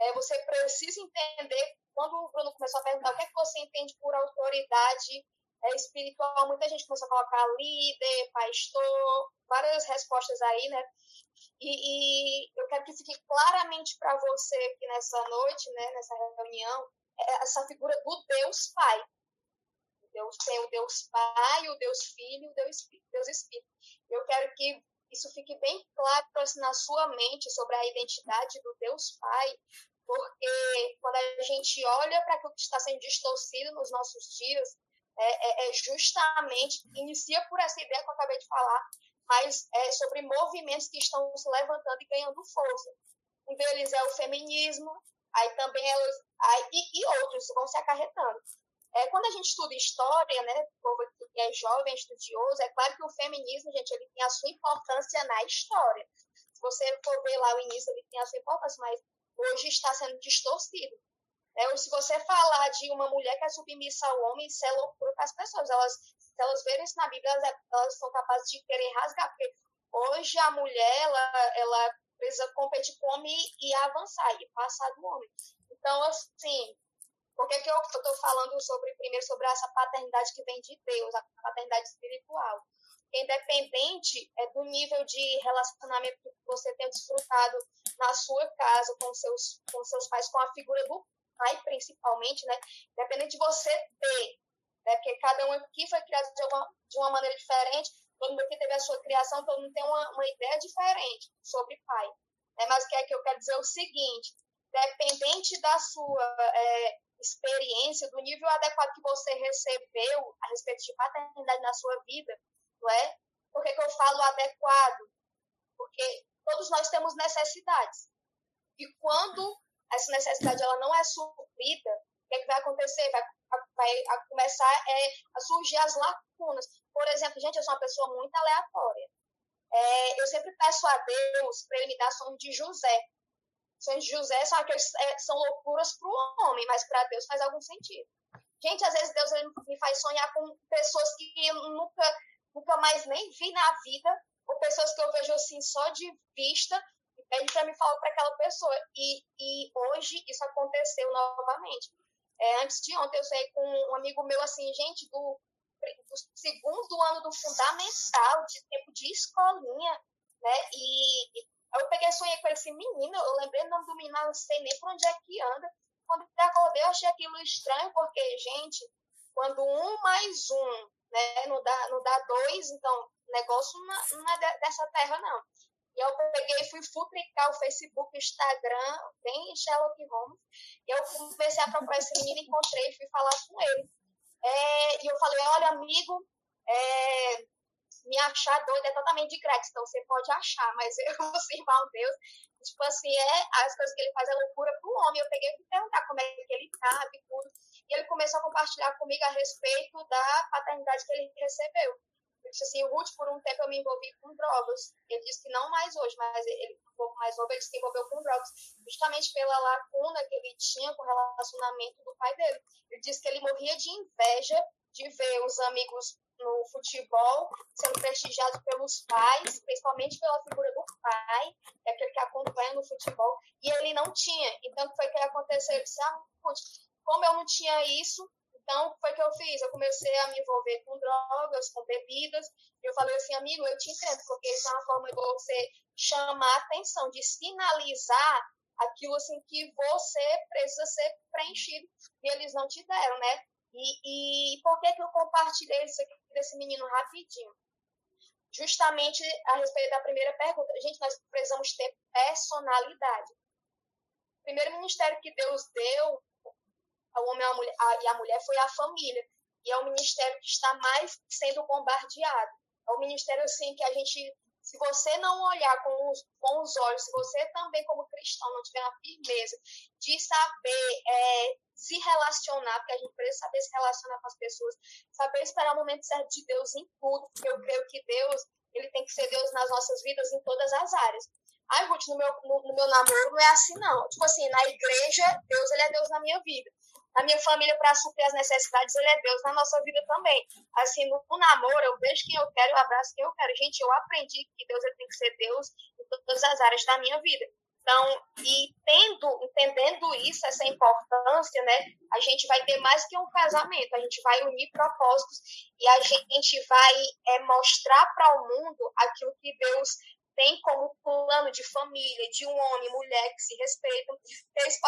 [0.00, 3.58] é, você precisa entender, quando o Bruno começou a perguntar o que é que você
[3.60, 5.24] entende por autoridade
[5.64, 10.82] é, espiritual, muita gente começou a colocar líder, pastor, várias respostas aí, né?
[11.60, 16.88] E, e eu quero que fique claramente para você aqui nessa noite, né, nessa reunião,
[17.42, 19.04] essa figura do Deus Pai.
[20.12, 23.06] Deus tem o Deus Pai, o Deus Filho, o Deus Espírito.
[23.12, 23.68] Deus Espírito.
[24.10, 26.26] Eu quero que isso fique bem claro
[26.56, 29.58] na sua mente sobre a identidade do Deus Pai,
[30.06, 34.76] porque quando a gente olha para aquilo que está sendo distorcido nos nossos dias,
[35.18, 38.82] é, é, é, justamente, inicia por essa ideia que eu acabei de falar,
[39.28, 42.90] mas é sobre movimentos que estão se levantando e ganhando força.
[43.48, 44.90] Um deles é o feminismo,
[45.34, 45.96] aí também é,
[46.40, 48.40] aí, e, e outros vão se acarretando.
[48.94, 52.96] É, quando a gente estuda história, né, o povo que é jovem, estudioso, é claro
[52.96, 56.08] que o feminismo, gente, ele tem a sua importância na história.
[56.54, 59.00] Se você for ver lá o início, ele tem a sua importância, mas
[59.36, 60.96] hoje está sendo distorcido.
[61.58, 64.72] É, ou se você falar de uma mulher que é submissa ao homem, isso é
[64.72, 65.68] loucura para as pessoas.
[65.68, 69.54] Elas, se elas verem isso na Bíblia, elas, elas são capazes de querer rasgar, porque
[69.92, 75.06] hoje a mulher, ela, ela precisa competir com o homem e avançar, e passar do
[75.06, 75.30] homem.
[75.70, 76.76] Então, assim,
[77.36, 81.14] por que, que eu estou falando sobre primeiro sobre essa paternidade que vem de Deus,
[81.14, 82.62] a paternidade espiritual?
[83.12, 87.58] Independente é, do nível de relacionamento que você tem desfrutado
[87.98, 92.58] na sua casa com seus, com seus pais, com a figura do pai principalmente, né?
[92.92, 94.38] Independente de você ter,
[94.84, 94.96] né?
[94.96, 98.56] Porque cada um aqui foi criado de, uma de uma maneira diferente, todo mundo aqui
[98.56, 102.08] teve a sua criação, todo mundo tem uma, uma ideia diferente sobre pai.
[102.58, 102.66] Né?
[102.68, 104.34] Mas o que é que eu quero dizer é o seguinte,
[104.72, 111.62] dependente da sua é, experiência, do nível adequado que você recebeu a respeito de paternidade
[111.62, 112.38] na sua vida,
[112.80, 113.16] não é?
[113.52, 114.98] Por que, que eu falo adequado?
[115.76, 118.08] Porque todos nós temos necessidades.
[118.78, 119.58] E quando
[119.92, 123.10] essa necessidade ela não é suprida, o que, é que vai acontecer?
[123.10, 123.22] Vai,
[123.76, 126.66] vai começar é, a surgir as lacunas.
[126.96, 129.08] Por exemplo, gente, eu sou uma pessoa muito aleatória.
[129.72, 133.04] É, eu sempre peço a Deus para ele me dar sonho de José
[133.78, 137.40] sonhos de José são, aqueles, é, são loucuras para o homem, mas para Deus faz
[137.40, 138.08] algum sentido.
[138.62, 142.18] Gente, às vezes Deus ele me faz sonhar com pessoas que eu nunca,
[142.54, 146.82] nunca mais nem vi na vida, ou pessoas que eu vejo assim só de vista,
[147.18, 148.74] e pede para me falar para aquela pessoa.
[148.96, 151.92] E, e hoje isso aconteceu novamente.
[152.40, 155.40] É, antes de ontem eu saí com um amigo meu assim, gente, do,
[155.94, 160.00] do segundo ano do fundamental, de tempo de escolinha,
[160.42, 160.70] né?
[160.72, 161.40] E,
[161.78, 164.80] eu peguei sonhei com esse menino, eu lembrei o nome do menino, não sei nem
[164.80, 165.70] por onde é que anda.
[166.06, 168.88] Quando eu acordei, eu achei aquilo estranho, porque, gente,
[169.34, 174.58] quando um mais um né, não, dá, não dá dois, então negócio não, não é
[174.58, 175.42] dessa terra, não.
[175.96, 180.38] E eu peguei fui futricar o Facebook, o Instagram, bem Sherlock Holmes.
[180.86, 183.90] E eu comecei a procurar esse menino, encontrei e fui falar com ele.
[184.46, 186.24] É, e eu falei, olha, amigo,
[186.68, 187.36] é,
[188.06, 191.64] me achar doida é totalmente de grátis, então você pode achar, mas eu vou servir
[191.92, 192.16] Deus.
[192.62, 195.20] Tipo assim, é, as coisas que ele faz é loucura pro homem.
[195.20, 197.50] Eu peguei e perguntar como é que ele tá, e tudo.
[197.88, 202.00] E ele começou a compartilhar comigo a respeito da paternidade que ele recebeu.
[202.48, 204.94] Assim, Ruth, por um tempo eu me envolvi com drogas.
[205.08, 208.08] Ele disse que não mais hoje, mas ele, um pouco mais novo, ele se envolveu
[208.08, 208.48] com drogas,
[208.88, 212.62] justamente pela lacuna que ele tinha com o relacionamento do pai dele.
[212.90, 218.62] Ele disse que ele morria de inveja de ver os amigos no futebol, sendo prestigiado
[218.62, 221.54] pelos pais, principalmente pela figura do pai,
[221.86, 224.58] é aquele que acompanha no futebol, e ele não tinha.
[224.64, 225.74] Então, foi o que aconteceu?
[225.74, 226.22] Ele disse, ah,
[227.04, 228.28] como eu não tinha isso,
[228.68, 229.62] Então, o que foi que eu fiz?
[229.62, 232.50] Eu comecei a me envolver com drogas, com bebidas.
[232.82, 236.52] Eu falei assim, amigo, eu te entendo, porque isso é uma forma de você chamar
[236.52, 241.88] a atenção, de sinalizar aquilo assim que você precisa ser preenchido
[242.24, 243.44] e eles não te deram, né?
[243.72, 247.54] E, e por que, que eu compartilhei isso aqui desse menino rapidinho?
[248.52, 250.72] Justamente a respeito da primeira pergunta.
[250.82, 253.32] Gente, nós precisamos ter personalidade.
[254.40, 256.22] O primeiro ministério que Deus deu
[257.16, 259.26] ao homem mulher, a, e a mulher foi a família.
[259.64, 262.52] E é o ministério que está mais sendo bombardeado.
[262.88, 264.32] É o ministério, assim, que a gente
[264.66, 268.80] se você não olhar com os bons olhos, se você também, como cristão, não tiver
[268.80, 269.56] a firmeza
[270.00, 274.74] de saber é, se relacionar, porque a gente precisa saber se relacionar com as pessoas,
[275.12, 278.42] saber esperar o momento certo de Deus em tudo, porque eu creio que Deus,
[278.74, 281.30] ele tem que ser Deus nas nossas vidas em todas as áreas.
[281.70, 284.08] Ai, Ruth, no meu, no, no meu namoro não é assim, não.
[284.08, 286.72] Tipo assim, na igreja, Deus, ele é Deus na minha vida
[287.16, 290.46] na minha família para suprir as necessidades, ele é Deus na nossa vida também.
[290.76, 293.56] Assim, no, no, namoro, eu vejo quem eu quero, eu abraço quem eu quero.
[293.56, 296.98] Gente, eu aprendi que Deus ele tem que ser Deus em todas as áreas da
[296.98, 297.46] minha vida.
[297.80, 301.78] Então, e tendo, entendendo isso, essa importância, né,
[302.12, 305.40] a gente vai ter mais que um casamento, a gente vai unir propósitos
[305.78, 306.94] e a gente vai
[307.28, 309.88] é, mostrar para o mundo aquilo que Deus
[310.34, 314.16] tem como plano de família, de um homem e mulher que se respeitam,
[314.52, 314.80] fez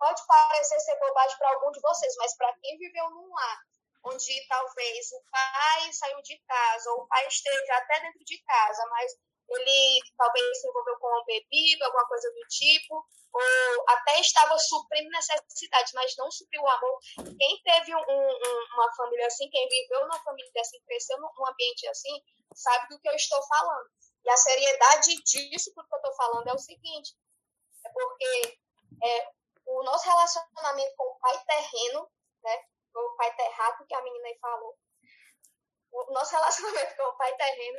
[0.00, 3.58] pode parecer ser bobagem para algum de vocês, mas para quem viveu num lar
[4.04, 8.86] onde talvez o pai saiu de casa, ou o pai esteve até dentro de casa,
[8.88, 9.12] mas
[9.50, 12.94] ele talvez se envolveu com bebida, alguma coisa do tipo,
[13.32, 16.98] ou até estava suprindo necessidades, mas não supriu o amor.
[17.16, 21.86] Quem teve um, um, uma família assim, quem viveu numa família assim, cresceu num ambiente
[21.88, 22.22] assim,
[22.54, 23.90] sabe do que eu estou falando.
[24.24, 27.14] E a seriedade disso, que eu estou falando, é o seguinte:
[27.84, 28.58] é porque
[29.02, 29.28] é,
[29.66, 32.10] o nosso relacionamento com o pai terreno,
[32.42, 32.56] né?
[32.92, 34.76] Com o pai terráqueo que a menina aí falou.
[35.92, 37.78] O nosso relacionamento com o pai terreno,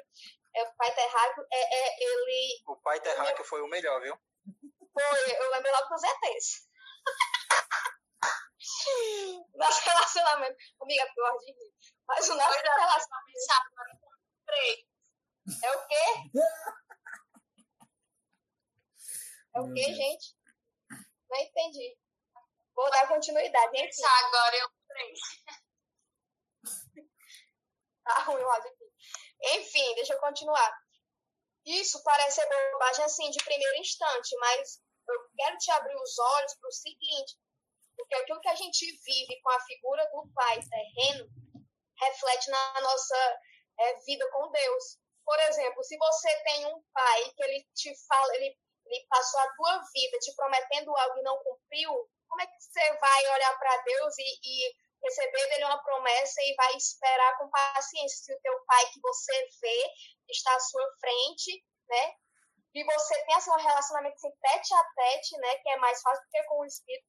[0.56, 2.64] é, o pai terráqueo, é, é ele.
[2.68, 4.18] O pai terráqueo foi o melhor, viu?
[4.94, 6.68] Foi, eu lembrei logo dos ETs.
[9.56, 10.58] nosso relacionamento.
[10.82, 11.74] Amiga, porque eu gosto de rir.
[12.08, 13.22] Mas o nosso relacionamento.
[15.64, 16.06] É o quê?
[19.54, 20.34] É o quê, gente?
[21.32, 21.98] Não entendi.
[22.76, 23.80] Vou dar continuidade.
[23.80, 24.04] Enfim.
[24.04, 24.70] Agora eu
[28.04, 28.92] tá ruim o áudio aqui.
[29.58, 30.78] Enfim, deixa eu continuar.
[31.66, 32.42] Isso parece
[32.74, 37.38] bobagem assim de primeiro instante, mas eu quero te abrir os olhos para o seguinte,
[37.96, 41.30] porque aquilo que a gente vive com a figura do pai terreno
[42.00, 43.40] reflete na nossa
[43.80, 45.00] é, vida com Deus.
[45.24, 48.58] Por exemplo, se você tem um pai que ele te fala, ele
[48.92, 52.94] ele passou a tua vida te prometendo algo e não cumpriu, como é que você
[52.98, 58.24] vai olhar para Deus e, e receber dele uma promessa e vai esperar com paciência
[58.24, 59.94] se o teu pai que você vê
[60.30, 62.16] está à sua frente, né?
[62.74, 65.56] E você tem assim, um relacionamento assim, tete a tete, né?
[65.58, 67.06] Que é mais fácil do que com o Espírito,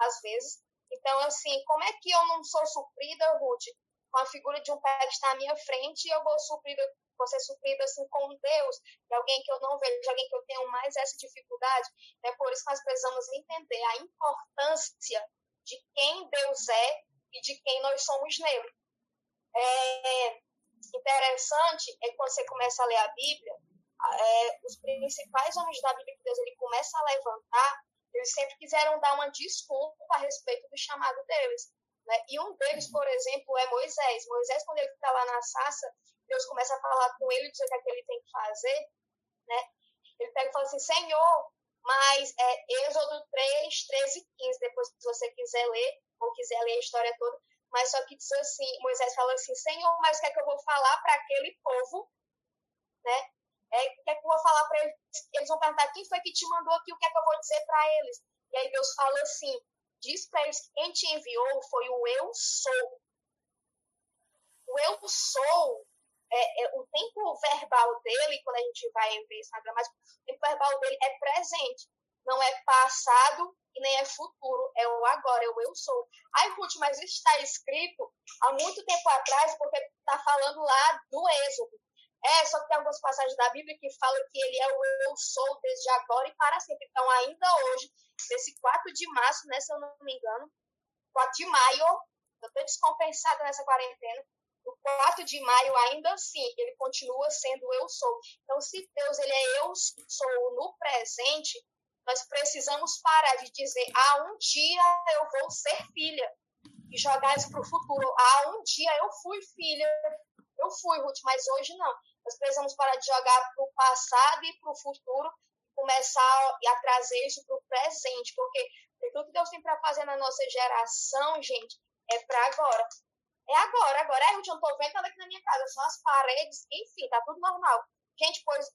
[0.00, 0.60] às vezes.
[0.90, 3.64] Então, assim, como é que eu não sou suprida, Ruth,
[4.10, 6.82] com a figura de um pai que está à minha frente e eu vou suprida
[7.18, 8.76] você suprido assim com Deus,
[9.08, 11.88] de alguém que eu não vejo, alguém que eu tenho mais essa dificuldade.
[12.24, 15.28] É por isso que nós precisamos entender a importância
[15.64, 17.02] de quem Deus é
[17.34, 18.72] e de quem nós somos nele.
[19.56, 20.40] É
[20.94, 23.54] interessante é quando você começa a ler a Bíblia,
[24.20, 27.82] é, os principais homens da Bíblia que Deus ele começa a levantar,
[28.14, 31.72] eles sempre quiseram dar uma desculpa a respeito do chamado deles.
[32.08, 32.16] Né?
[32.28, 34.26] E um deles, por exemplo, é Moisés.
[34.26, 35.94] Moisés, quando ele está lá na sarça,
[36.26, 38.90] Deus começa a falar com ele, dizer o que, é que ele tem que fazer,
[39.46, 39.62] né?
[40.18, 41.52] Ele pega e fala assim, Senhor,
[41.82, 46.76] mas é Êxodo 3, 13 e 15, depois se você quiser ler, ou quiser ler
[46.76, 47.40] a história toda,
[47.70, 50.46] mas só que diz assim, Moisés fala assim, Senhor, mas o que é que eu
[50.46, 52.10] vou falar para aquele povo,
[53.04, 53.30] né?
[53.70, 54.94] É, o que é que eu vou falar para eles?
[55.34, 57.38] Eles vão perguntar, quem foi que te mandou aqui, o que é que eu vou
[57.38, 58.22] dizer para eles?
[58.50, 59.60] E aí Deus fala assim,
[60.00, 63.00] diz para eles que quem te enviou foi o eu sou.
[64.66, 65.86] O eu sou
[66.30, 70.24] é, é, o tempo verbal dele, quando a gente vai ver isso na gramática, o
[70.26, 71.88] tempo verbal dele é presente,
[72.26, 76.08] não é passado e nem é futuro, é o agora, é o eu sou.
[76.36, 81.28] Ai, Ruth, mas isso está escrito há muito tempo atrás, porque está falando lá do
[81.46, 81.80] Êxodo.
[82.24, 85.16] É, só que tem algumas passagens da Bíblia que falam que ele é o eu
[85.16, 86.86] sou desde agora e para sempre.
[86.90, 87.92] Então, ainda hoje,
[88.30, 90.50] nesse 4 de março, né, se eu não me engano,
[91.12, 91.84] 4 de maio,
[92.42, 94.24] eu estou descompensada nessa quarentena,
[94.64, 98.20] o 4 de maio, ainda assim, ele continua sendo eu sou.
[98.42, 101.64] Então, se Deus ele é eu sou no presente,
[102.06, 106.32] nós precisamos parar de dizer, ah, um dia eu vou ser filha.
[106.90, 108.14] e jogar isso para o futuro.
[108.18, 109.86] Ah, um dia eu fui filha,
[110.58, 111.94] eu fui, Ruth, mas hoje não.
[112.24, 115.30] Nós precisamos parar de jogar para o passado e para o futuro,
[115.74, 118.68] começar a trazer isso para o presente, porque
[119.12, 121.78] tudo que Deus tem para fazer na nossa geração, gente,
[122.10, 122.88] é para agora.
[123.48, 124.24] É agora, agora.
[124.24, 127.08] É, Ruth, eu não tô vendo nada aqui na minha casa, são as paredes, enfim,
[127.08, 127.84] tá tudo normal.
[128.18, 128.66] Gente, pois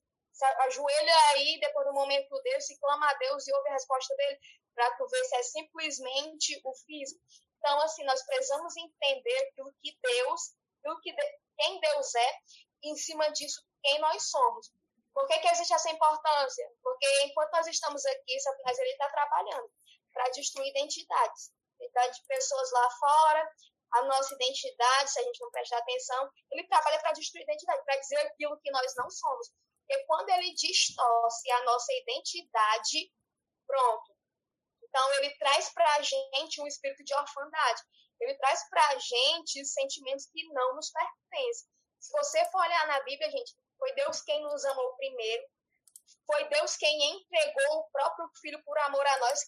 [0.42, 4.40] ajoelha aí depois do momento Deus, se clama a Deus e ouve a resposta dele,
[4.74, 7.22] para tu ver se é simplesmente o físico.
[7.58, 10.42] Então, assim, nós precisamos entender o que Deus,
[10.86, 11.16] o que
[11.58, 12.40] quem Deus é,
[12.84, 14.72] em cima disso, quem nós somos.
[15.14, 16.72] Por que, que existe essa importância?
[16.82, 19.72] Porque enquanto nós estamos aqui, Satanás está trabalhando
[20.12, 21.52] para destruir identidades.
[21.80, 23.52] Identidade de pessoas lá fora,
[23.94, 27.98] a nossa identidade, se a gente não prestar atenção, ele trabalha para destruir identidade, para
[27.98, 29.52] dizer aquilo que nós não somos.
[29.86, 33.12] Porque quando ele distorce a nossa identidade,
[33.68, 34.16] pronto.
[34.82, 37.82] Então, ele traz para a gente um espírito de orfandade.
[38.20, 41.23] Ele traz para a gente sentimentos que não nos pertencem.
[42.00, 45.44] Se você for olhar na Bíblia, gente, foi Deus quem nos amou primeiro.
[46.26, 49.40] Foi Deus quem entregou o próprio Filho por amor a nós,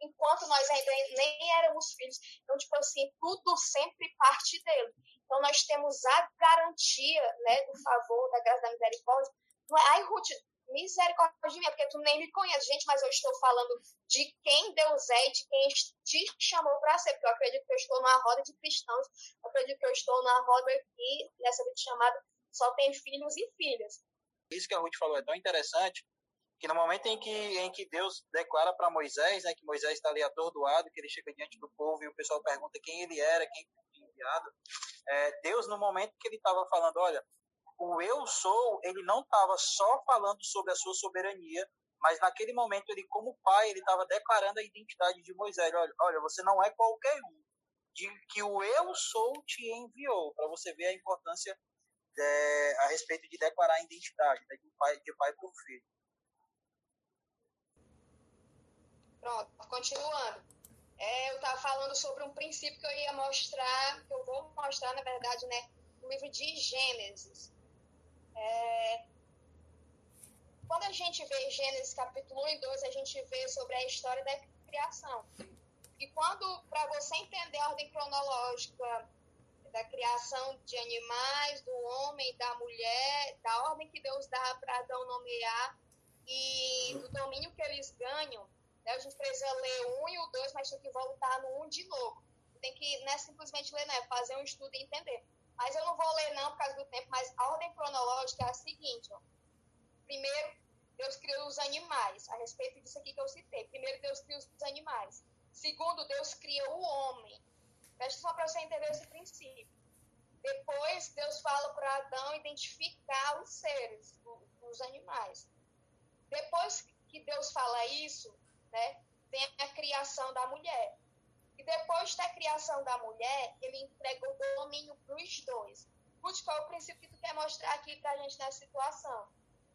[0.00, 2.18] enquanto nós ainda nem éramos filhos.
[2.42, 4.92] Então, tipo assim, tudo sempre parte dele.
[5.24, 9.32] Então, nós temos a garantia né, do favor, da graça, da misericórdia,
[9.78, 10.28] é, ai, Ruth,
[10.70, 14.74] misericórdia de mim, porque tu nem me conhece, gente, mas eu estou falando de quem
[14.74, 15.68] Deus é e de quem
[16.04, 19.06] te chamou para ser, porque eu acredito que eu estou numa roda de cristãos,
[19.42, 23.50] eu acredito que eu estou numa roda aqui, nessa vida chamada só tem filhos e
[23.56, 24.02] filhas.
[24.50, 26.04] Isso que a Ruth falou é tão interessante,
[26.58, 30.10] que no momento em que, em que Deus declara para Moisés, né, que Moisés está
[30.10, 33.46] ali atordoado, que ele chega diante do povo e o pessoal pergunta quem ele era,
[33.46, 34.52] quem foi enviado,
[35.08, 37.24] é, Deus, no momento que ele estava falando, olha,
[37.80, 41.66] o eu sou, ele não estava só falando sobre a sua soberania,
[41.98, 45.72] mas naquele momento ele, como pai, ele estava declarando a identidade de Moisés.
[45.74, 47.42] Olha, olha, você não é qualquer um,
[47.94, 51.58] de que o eu sou te enviou, para você ver a importância
[52.18, 55.84] é, a respeito de declarar a identidade né, de pai, de pai para o filho.
[59.20, 60.42] Pronto, continuando.
[60.98, 64.94] É, eu estava falando sobre um princípio que eu ia mostrar, que eu vou mostrar,
[64.94, 65.70] na verdade, né,
[66.02, 67.50] no livro de Gênesis.
[68.40, 69.04] É...
[70.66, 74.24] Quando a gente vê Gênesis capítulo 1 e 2, a gente vê sobre a história
[74.24, 75.24] da criação.
[75.98, 79.08] E quando, para você entender a ordem cronológica
[79.70, 85.06] da criação de animais, do homem, da mulher, da ordem que Deus dá para Adão
[85.06, 85.78] nomear
[86.26, 88.48] e do domínio que eles ganham,
[88.84, 88.92] né?
[88.92, 91.84] a gente precisa ler um e o dois, mas tem que voltar no um de
[91.84, 92.22] novo.
[92.60, 94.02] Tem que, não é simplesmente ler, né?
[94.06, 95.24] Fazer um estudo e entender.
[95.60, 98.48] Mas eu não vou ler não por causa do tempo, mas a ordem cronológica é
[98.48, 99.20] a seguinte, ó.
[100.06, 100.56] Primeiro,
[100.96, 103.68] Deus criou os animais, a respeito disso aqui que eu citei.
[103.68, 105.22] Primeiro, Deus criou os animais.
[105.52, 107.42] Segundo, Deus criou o homem.
[107.98, 109.68] Presta só para você entender esse princípio.
[110.42, 114.18] Depois, Deus fala para Adão identificar os seres,
[114.62, 115.46] os animais.
[116.30, 118.34] Depois que Deus fala isso,
[118.72, 120.98] né, vem a criação da mulher.
[121.60, 125.86] E depois da criação da mulher, ele entregou domínio para os dois.
[126.22, 129.28] Ruth, qual é o princípio que tu quer mostrar aqui para a gente nessa situação?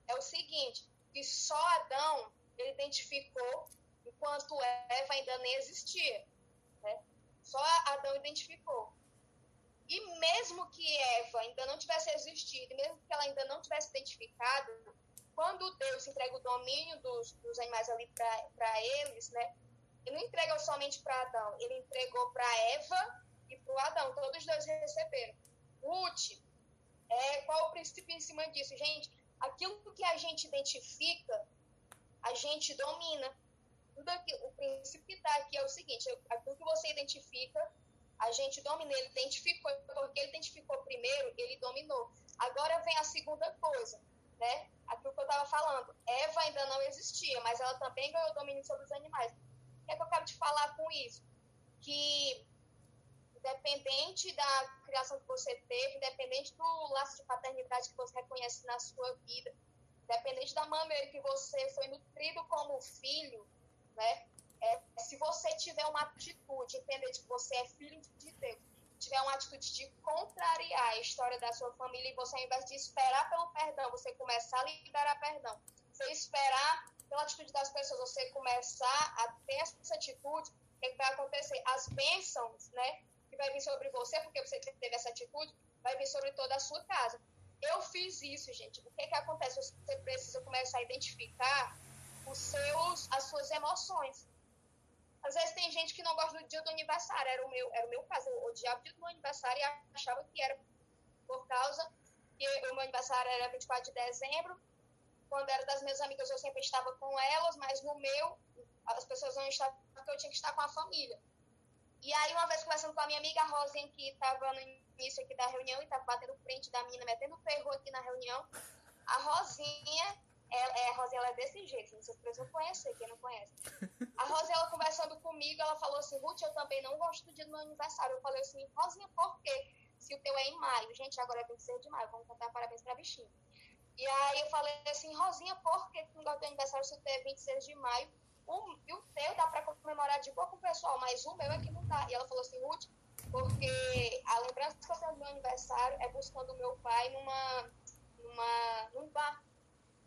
[0.08, 3.70] É o seguinte, que só Adão ele identificou
[4.04, 6.28] enquanto Eva ainda nem existia.
[6.82, 7.04] Né?
[7.44, 7.64] Só
[7.94, 8.92] Adão identificou.
[9.88, 14.72] E mesmo que Eva ainda não tivesse existido, mesmo que ela ainda não tivesse identificado,
[15.36, 18.08] quando Deus entrega o domínio dos, dos animais ali
[18.56, 19.56] para eles, né,
[20.06, 24.14] ele não entregou somente para Adão, ele entregou para Eva e para o Adão.
[24.16, 25.36] Todos os dois receberam.
[25.82, 26.32] Ruth,
[27.10, 28.76] é, qual o princípio em cima disso?
[28.78, 31.48] Gente, aquilo que a gente identifica,
[32.24, 33.36] a gente domina.
[33.96, 37.72] Tudo aqui, o princípio que está aqui é o seguinte: aquilo que você identifica,
[38.20, 38.92] a gente domina.
[38.92, 42.12] Ele identificou, porque ele identificou primeiro, ele dominou.
[42.40, 44.02] Agora vem a segunda coisa,
[44.40, 44.70] né?
[44.88, 45.96] Aquilo que eu estava falando.
[46.06, 49.34] Eva ainda não existia, mas ela também ganhou domínio sobre os animais.
[49.86, 51.24] O que é que eu quero te falar com isso?
[51.80, 52.44] Que
[53.38, 58.80] independente da criação que você teve, independente do laço de paternidade que você reconhece na
[58.80, 59.54] sua vida,
[60.04, 63.48] independente da maneira que você foi nutrido como filho,
[63.96, 64.26] né?
[64.62, 68.58] É, se você tiver uma atitude, entender que você é filho de Deus,
[69.00, 72.74] tiver uma atitude de contrariar a história da sua família e você, ao invés de
[72.74, 75.62] esperar pelo perdão, você começar a liberar perdão,
[75.92, 80.90] você esperar pela atitude das pessoas, você começar a ter essa atitude, o que, é
[80.90, 81.62] que vai acontecer?
[81.68, 86.08] As bênçãos, né, que vai vir sobre você, porque você teve essa atitude, vai vir
[86.08, 87.20] sobre toda a sua casa.
[87.62, 88.82] Eu fiz isso, gente.
[88.82, 89.56] O que que acontece?
[89.56, 91.78] Você precisa começar a identificar
[92.28, 94.28] os seus, as suas emoções.
[95.24, 97.88] Às vezes tem gente que não gosta do dia do aniversário, era o meu, era
[97.88, 100.60] o meu caso, eu odiava o dia do meu aniversário e achava que era
[101.26, 101.90] por causa
[102.38, 104.60] que o meu aniversário era 24 de dezembro,
[105.30, 108.38] quando era das minhas amigas eu sempre estava com elas, mas no meu
[108.86, 111.20] as pessoas não estavam porque eu tinha que estar com a família.
[112.02, 114.60] E aí, uma vez conversando com a minha amiga Rosinha, que estava no
[115.00, 118.46] início aqui da reunião e estava batendo frente da menina, metendo ferro aqui na reunião,
[119.08, 123.18] a Rosinha, ela, é, a Rosinha ela é desse jeito, vocês precisam conhecer, quem não
[123.18, 123.52] conhece.
[124.18, 127.46] A Rosinha, ela conversando comigo, ela falou assim, Ruth, eu também não gosto do dia
[127.46, 128.16] do meu aniversário.
[128.16, 129.72] Eu falei assim, Rosinha, por quê?
[129.98, 130.94] Se o teu é em maio.
[130.94, 133.30] Gente, agora é 26 de maio, vamos cantar parabéns pra bichinho.
[133.98, 137.14] E aí eu falei assim, Rosinha, por que não gosta do aniversário se o teu
[137.14, 138.10] é 26 de maio?
[138.48, 141.52] O, e o teu dá para comemorar de boa com o pessoal, mas o meu
[141.52, 142.06] é que não dá.
[142.10, 142.86] E ela falou assim, Ruth,
[143.32, 147.72] porque a lembrança que eu tenho do meu aniversário é buscando o meu pai numa,
[148.20, 149.44] numa, num bar,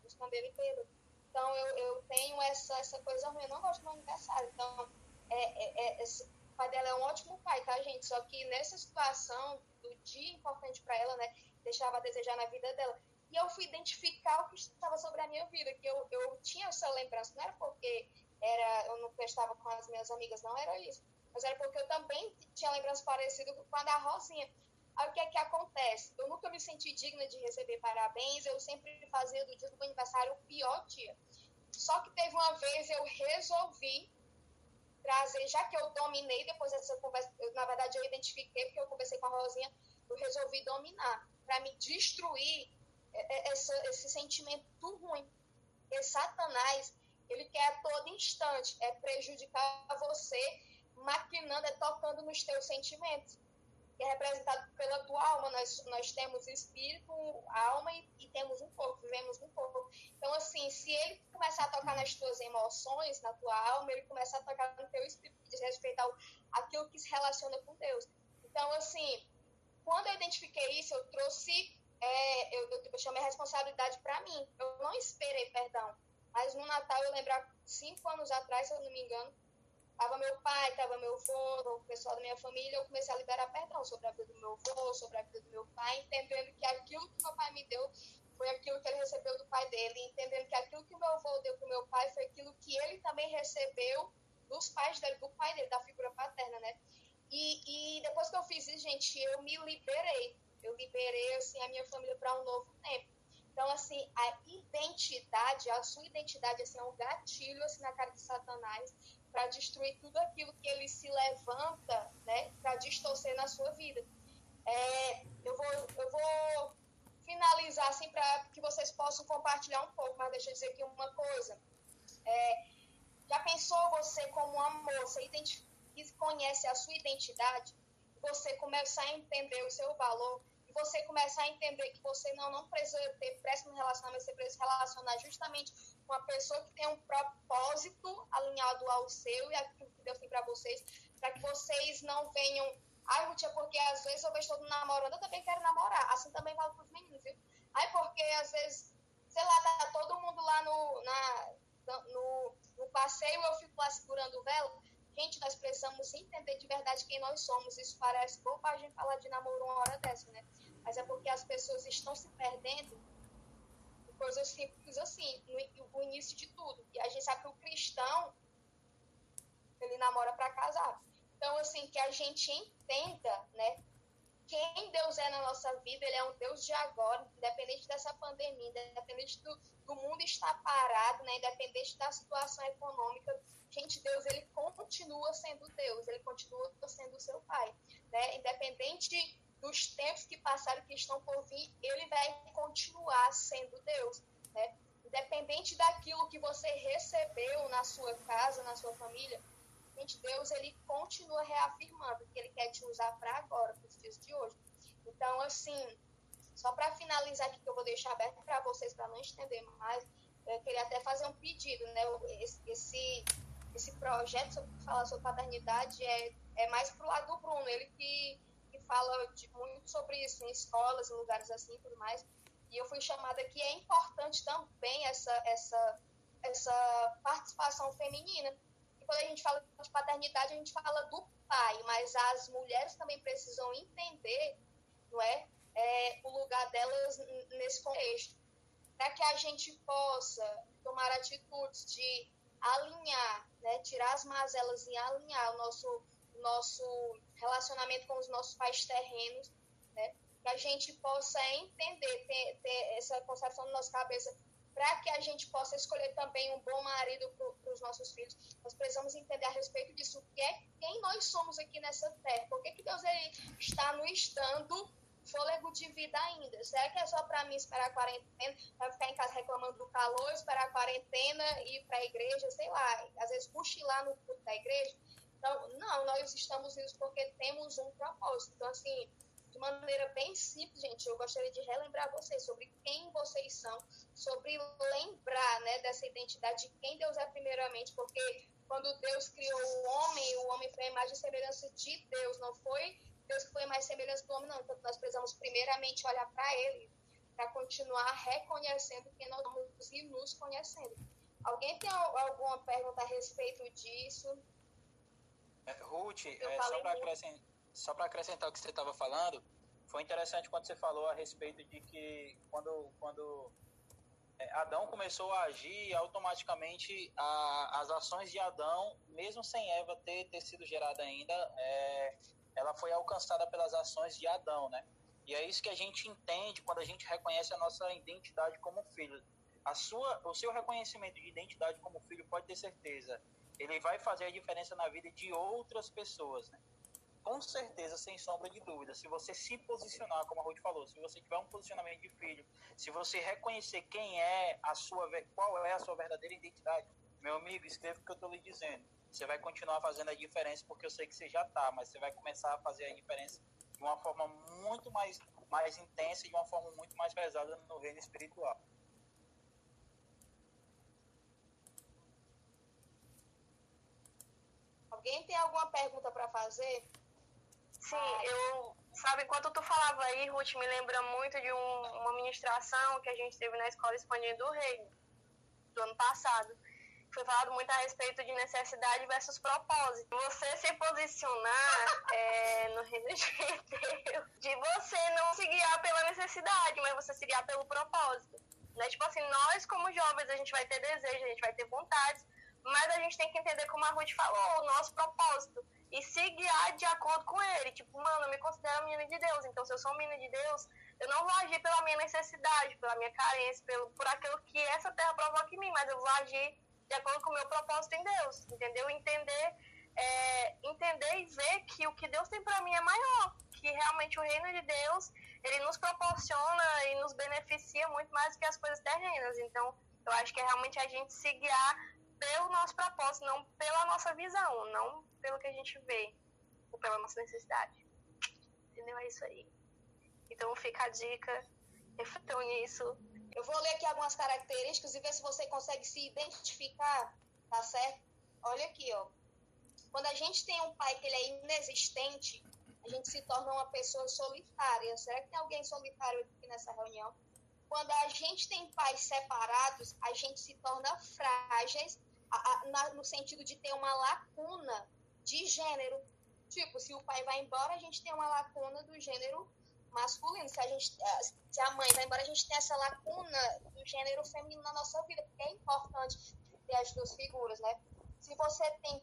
[0.03, 0.87] buscando ele Pedro.
[1.29, 4.49] Então eu, eu tenho essa, essa coisa ruim, eu não gosto do meu aniversário.
[4.53, 4.89] Então,
[5.29, 8.05] é, é, é, o pai dela é um ótimo pai, tá, gente?
[8.05, 11.33] Só que nessa situação do dia importante para ela, né,
[11.63, 12.99] deixava a desejar na vida dela.
[13.31, 16.67] E eu fui identificar o que estava sobre a minha vida, que eu, eu tinha
[16.67, 18.09] essa lembrança, não era porque
[18.41, 21.03] era, eu não estava com as minhas amigas, não era isso.
[21.33, 24.49] Mas era porque eu também tinha lembrança parecida com a da Rosinha.
[24.97, 26.13] Aí o que é que acontece?
[26.17, 29.85] Eu nunca me senti digna de receber parabéns, eu sempre fazia do dia do meu
[29.85, 31.15] aniversário o pior dia.
[31.71, 34.11] Só que teve uma vez eu resolvi
[35.03, 38.87] trazer, já que eu dominei depois dessa conversa, eu, na verdade eu identifiquei, porque eu
[38.87, 39.71] conversei com a Rosinha,
[40.09, 42.69] eu resolvi dominar, para me destruir
[43.13, 44.65] essa, esse sentimento
[44.97, 45.27] ruim.
[45.81, 46.93] Porque Satanás,
[47.29, 50.61] ele quer a todo instante é prejudicar você,
[50.95, 53.37] maquinando, é tocando nos teus sentimentos.
[53.97, 55.49] Que é representado pela tua alma.
[55.49, 57.11] Nós, nós temos espírito,
[57.49, 59.91] alma e, e temos um corpo, vivemos um corpo.
[60.17, 64.37] Então, assim, se ele começar a tocar nas tuas emoções, na tua alma, ele começa
[64.37, 66.15] a tocar no teu espírito, que diz respeito ao,
[66.53, 68.07] aquilo que se relaciona com Deus.
[68.45, 69.27] Então, assim,
[69.83, 74.47] quando eu identifiquei isso, eu trouxe é, eu, eu, eu chamei a responsabilidade para mim.
[74.59, 75.95] Eu não esperei perdão.
[76.31, 77.33] Mas no Natal, eu lembro,
[77.65, 79.33] cinco anos atrás, se eu não me engano,
[79.97, 83.51] tava meu pai, tava meu avô, o pessoal da minha família, eu comecei a liberar
[83.51, 86.65] perdão sobre a vida do meu avô, sobre a vida do meu pai, entendendo que
[86.65, 87.91] aquilo que meu pai me deu
[88.37, 91.57] foi aquilo que ele recebeu do pai dele, entendendo que aquilo que meu avô deu
[91.57, 94.09] pro meu pai foi aquilo que ele também recebeu
[94.47, 96.79] dos pais dele, do pai dele, da figura paterna, né?
[97.29, 101.69] E, e depois que eu fiz isso, gente, eu me liberei eu liberei assim, a
[101.69, 103.07] minha família para um novo tempo.
[103.51, 108.21] Então, assim, a identidade, a sua identidade assim, é um gatilho assim, na cara de
[108.21, 108.93] Satanás
[109.31, 114.03] para destruir tudo aquilo que ele se levanta né, para distorcer na sua vida.
[114.65, 116.73] É, eu, vou, eu vou
[117.25, 121.11] finalizar assim para que vocês possam compartilhar um pouco, mas deixa eu dizer aqui uma
[121.13, 121.59] coisa.
[122.25, 122.65] É,
[123.27, 125.21] já pensou você como uma moça
[125.93, 127.75] que conhece a sua identidade?
[128.21, 132.51] Você começa a entender o seu valor, e você começa a entender que você não,
[132.51, 135.73] não precisa ter pressa no relacionamento, você precisa relacionar justamente
[136.05, 140.29] com uma pessoa que tem um propósito alinhado ao seu e aquilo que Deus tem
[140.29, 140.83] para vocês,
[141.19, 142.77] para que vocês não venham.
[143.07, 146.13] Ai, Ruth, é porque às vezes eu vejo todo namorando, eu também quero namorar.
[146.13, 147.35] Assim também vale para os meninos, viu?
[147.73, 148.93] Ai, porque às vezes,
[149.27, 151.53] sei lá, tá todo mundo lá no, na,
[152.13, 154.83] no, no passeio, eu fico lá segurando o velo.
[155.17, 157.77] Gente, nós precisamos entender de verdade quem nós somos.
[157.77, 160.45] Isso parece bobagem falar de namoro uma hora dessa, né?
[160.83, 162.95] Mas é porque as pessoas estão se perdendo
[164.07, 165.43] em coisas simples assim,
[165.93, 166.85] no início de tudo.
[166.93, 168.33] E a gente sabe que o cristão,
[169.81, 171.01] ele namora para casar.
[171.35, 173.83] Então, assim, que a gente entenda, né?
[174.45, 178.67] Quem Deus é na nossa vida, Ele é um Deus de agora, independente dessa pandemia,
[178.67, 179.55] independente do,
[179.85, 181.37] do mundo estar parado, né?
[181.37, 183.39] Independente da situação econômica,
[183.71, 187.73] gente, Deus ele continua sendo Deus, ele continua sendo seu Pai,
[188.11, 188.35] né?
[188.37, 194.77] Independente dos tempos que passaram que estão por vir, ele vai continuar sendo Deus, né?
[195.05, 199.41] Independente daquilo que você recebeu na sua casa, na sua família,
[199.97, 204.17] gente, Deus ele continua reafirmando que ele quer te usar para agora, para os dias
[204.19, 204.55] de hoje.
[205.05, 205.97] Então, assim,
[206.55, 210.05] só para finalizar aqui que eu vou deixar aberto para vocês para não estender mais,
[210.45, 212.01] eu queria até fazer um pedido, né?
[212.41, 213.25] Esse, esse
[213.75, 218.39] esse projeto sobre falar sobre paternidade é, é mais pro lado do Bruno, ele que,
[218.71, 222.25] que fala de, muito sobre isso em escolas, em lugares assim e tudo mais.
[222.71, 225.99] E eu fui chamada aqui, é importante também essa, essa,
[226.43, 228.53] essa participação feminina.
[229.01, 232.93] E quando a gente fala de paternidade, a gente fala do pai, mas as mulheres
[232.95, 234.57] também precisam entender,
[235.11, 235.47] não é?
[235.75, 237.17] é o lugar delas
[237.51, 238.35] nesse contexto.
[238.97, 242.29] Para que a gente possa tomar atitudes de
[242.61, 243.79] alinhar, né?
[243.79, 246.03] Tirar as mazelas e alinhar o nosso,
[246.41, 249.51] nosso relacionamento com os nossos pais terrenos,
[249.95, 250.13] né?
[250.41, 254.35] Que a gente possa entender, ter, ter essa concepção na nossa cabeça
[254.79, 258.73] para que a gente possa escolher também um bom marido para os nossos filhos, nós
[258.73, 262.71] precisamos entender a respeito disso, que é quem nós somos aqui nessa terra, por que,
[262.71, 264.89] que Deus ele está nos dando
[265.31, 266.63] fôlego de vida ainda.
[266.63, 269.87] Será que é só para mim esperar a quarentena, para ficar em casa reclamando do
[269.87, 274.15] calor, esperar a quarentena e ir para a igreja, sei lá, às vezes cochilar no
[274.17, 274.95] culto da igreja?
[275.37, 278.53] Então, não, nós estamos nisso porque temos um propósito.
[278.55, 279.09] Então, assim,
[279.51, 283.77] de maneira bem simples, gente, eu gostaria de relembrar vocês sobre quem vocês são,
[284.13, 289.83] sobre lembrar né, dessa identidade de quem Deus é primeiramente, porque quando Deus criou o
[289.87, 292.99] homem, o homem foi a imagem e semelhança de Deus, não foi
[293.29, 294.59] Deus que foi mais semelhança do homem, não.
[294.59, 296.89] Então, nós precisamos primeiramente olhar para Ele,
[297.35, 300.95] para continuar reconhecendo quem nós somos e nos conhecendo.
[301.43, 304.37] Alguém tem alguma pergunta a respeito disso?
[305.65, 306.61] É, Ruth, é,
[307.73, 309.41] só para acrescentar o que você estava falando,
[309.85, 313.51] foi interessante quando você falou a respeito de que quando, quando
[314.39, 320.25] é, Adão começou a agir, automaticamente a, as ações de Adão, mesmo sem Eva ter,
[320.29, 322.15] ter sido gerada ainda, é,
[322.55, 324.83] ela foi alcançada pelas ações de Adão, né?
[325.25, 328.83] E é isso que a gente entende quando a gente reconhece a nossa identidade como
[328.95, 329.21] filho.
[329.63, 333.21] A sua, o seu reconhecimento de identidade como filho pode ter certeza,
[333.59, 336.59] ele vai fazer a diferença na vida de outras pessoas, né?
[337.23, 340.99] Com certeza, sem sombra de dúvida, se você se posicionar, como a Ruth falou, se
[340.99, 342.43] você tiver um posicionamento de filho,
[342.75, 346.87] se você reconhecer quem é a sua, qual é a sua verdadeira identidade,
[347.21, 350.63] meu amigo, escreva o que eu estou lhe dizendo você vai continuar fazendo a diferença
[350.67, 353.41] porque eu sei que você já está, mas você vai começar a fazer a diferença
[353.75, 354.27] de uma forma
[354.63, 358.61] muito mais, mais intensa e de uma forma muito mais pesada no reino espiritual.
[364.91, 366.83] Alguém tem alguma pergunta para fazer?
[367.79, 368.75] Sim, eu.
[368.91, 373.15] Sabe, enquanto tu falava aí, Ruth, me lembra muito de um, uma ministração que a
[373.15, 374.91] gente teve na Escola Expandindo o Reino,
[375.73, 376.58] do ano passado
[377.11, 380.15] foi falado muito a respeito de necessidade versus propósito.
[380.15, 386.81] Você se posicionar é, no reino de Deus, de você não se guiar pela necessidade,
[386.81, 388.37] mas você se guiar pelo propósito.
[388.75, 388.87] Né?
[388.89, 392.25] Tipo assim, nós como jovens, a gente vai ter desejo, a gente vai ter vontades,
[392.63, 395.65] mas a gente tem que entender, como a Ruth falou, o nosso propósito.
[395.91, 397.71] E se guiar de acordo com ele.
[397.71, 400.67] Tipo, mano, eu me considero menina de Deus, então se eu sou menina de Deus,
[400.99, 404.91] eu não vou agir pela minha necessidade, pela minha carência, pelo, por aquilo que essa
[404.91, 408.03] terra provoca em mim, mas eu vou agir de acordo com o meu propósito em
[408.03, 408.89] Deus, entendeu?
[408.89, 409.55] Entender,
[409.95, 414.19] é, entender e ver que o que Deus tem para mim é maior, que realmente
[414.19, 415.11] o reino de Deus
[415.43, 419.37] ele nos proporciona e nos beneficia muito mais do que as coisas terrenas.
[419.37, 419.73] Então,
[420.05, 421.75] eu acho que é realmente a gente se guiar
[422.17, 426.13] pelo nosso propósito, não pela nossa visão, não pelo que a gente vê,
[426.71, 427.85] ou pela nossa necessidade.
[428.71, 428.97] Entendeu?
[428.97, 429.47] É isso aí.
[430.29, 431.45] Então, fica a dica,
[431.97, 432.97] reflitam nisso,
[433.39, 437.17] eu vou ler aqui algumas características e ver se você consegue se identificar,
[437.49, 438.01] tá certo?
[438.43, 439.07] Olha aqui, ó.
[439.93, 442.43] Quando a gente tem um pai que ele é inexistente,
[442.85, 444.97] a gente se torna uma pessoa solitária.
[444.97, 447.13] Será que tem alguém solitário aqui nessa reunião?
[447.69, 451.97] Quando a gente tem pais separados, a gente se torna frágeis
[452.29, 454.87] a, a, na, no sentido de ter uma lacuna
[455.23, 456.01] de gênero.
[456.49, 459.47] Tipo, se o pai vai embora, a gente tem uma lacuna do gênero
[459.91, 460.47] masculino.
[460.47, 461.21] Se a, gente, eh,
[461.51, 465.01] se a mãe vai embora, a gente tem essa lacuna do gênero feminino na nossa
[465.03, 466.35] vida, porque é importante
[466.67, 467.79] ter as duas figuras, né?
[468.21, 469.01] Se você tem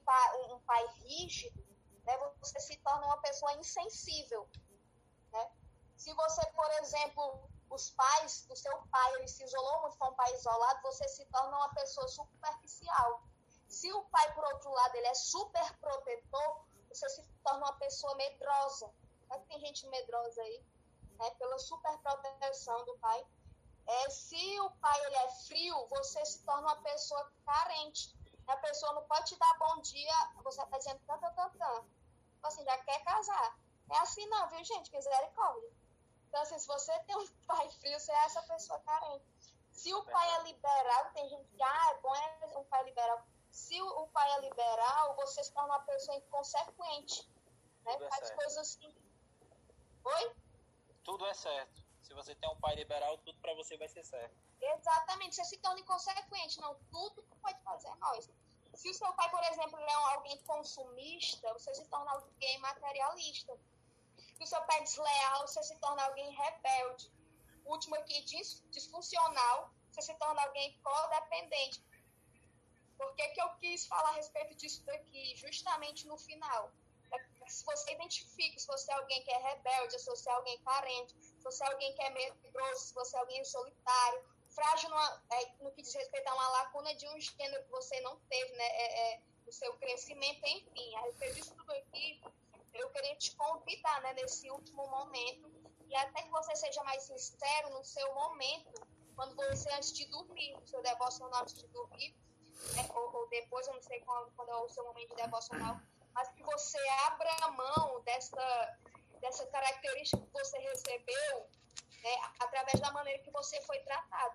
[0.52, 1.66] um pai rígido,
[2.04, 4.48] né, você se torna uma pessoa insensível,
[5.32, 5.50] né?
[5.96, 10.14] Se você, por exemplo, os pais do seu pai, ele se isolou muito, foi um
[10.14, 13.22] pai isolado, você se torna uma pessoa superficial.
[13.68, 18.14] Se o pai, por outro lado, ele é super protetor, você se torna uma pessoa
[18.14, 18.92] medrosa.
[19.32, 20.64] É que tem gente medrosa aí
[21.18, 23.26] né, pela superproteção do pai.
[23.86, 28.16] É, se o pai ele é frio, você se torna uma pessoa carente.
[28.46, 31.84] A pessoa não pode te dar bom dia, você está dizendo tanta, tanta.
[32.38, 33.58] Então, assim, já quer casar.
[33.90, 34.92] É assim não, viu, gente?
[34.92, 35.70] Misericórdia.
[36.28, 39.24] Então, assim, se você tem um pai frio, você é essa pessoa carente.
[39.72, 43.24] Se o pai é liberal, tem gente que, ah, é bom é um pai liberal.
[43.50, 47.30] Se o pai é liberal, você se torna uma pessoa inconsequente.
[47.84, 47.94] Né?
[47.94, 48.36] É Faz certo.
[48.36, 48.94] coisas assim.
[50.04, 50.36] Oi?
[51.06, 51.86] Tudo é certo.
[52.02, 54.36] Se você tem um pai liberal, tudo para você vai ser certo.
[54.60, 58.28] Exatamente, você se torna inconsequente, não tudo pode fazer é nós.
[58.74, 63.56] Se o seu pai, por exemplo, é alguém consumista, você se torna alguém materialista.
[64.36, 67.10] Se o seu pai é desleal, você se torna alguém rebelde.
[67.64, 71.82] O último aqui, dis, disfuncional, você se torna alguém codependente.
[72.98, 76.72] Por que, que eu quis falar a respeito disso daqui, justamente no final?
[77.48, 81.14] Se você identifica, se você é alguém que é rebelde, se você é alguém carente,
[81.20, 85.52] se você é alguém que é medroso, se você é alguém solitário, frágil numa, é,
[85.60, 88.64] no que diz respeito a uma lacuna de um gênero que você não teve, né?
[88.64, 90.96] É, é, o seu crescimento, enfim.
[90.96, 92.20] A respeito disso tudo aqui,
[92.74, 95.50] eu queria te convidar, né, nesse último momento,
[95.88, 98.74] e até que você seja mais sincero no seu momento,
[99.14, 102.14] quando você, antes de dormir, no seu devocional antes de dormir,
[102.74, 105.80] né, ou, ou, depois, eu não sei quando, quando é o seu momento de devocional,
[106.16, 108.78] mas que você abra mão dessa,
[109.20, 111.46] dessa característica que você recebeu
[112.02, 114.34] né, através da maneira que você foi tratado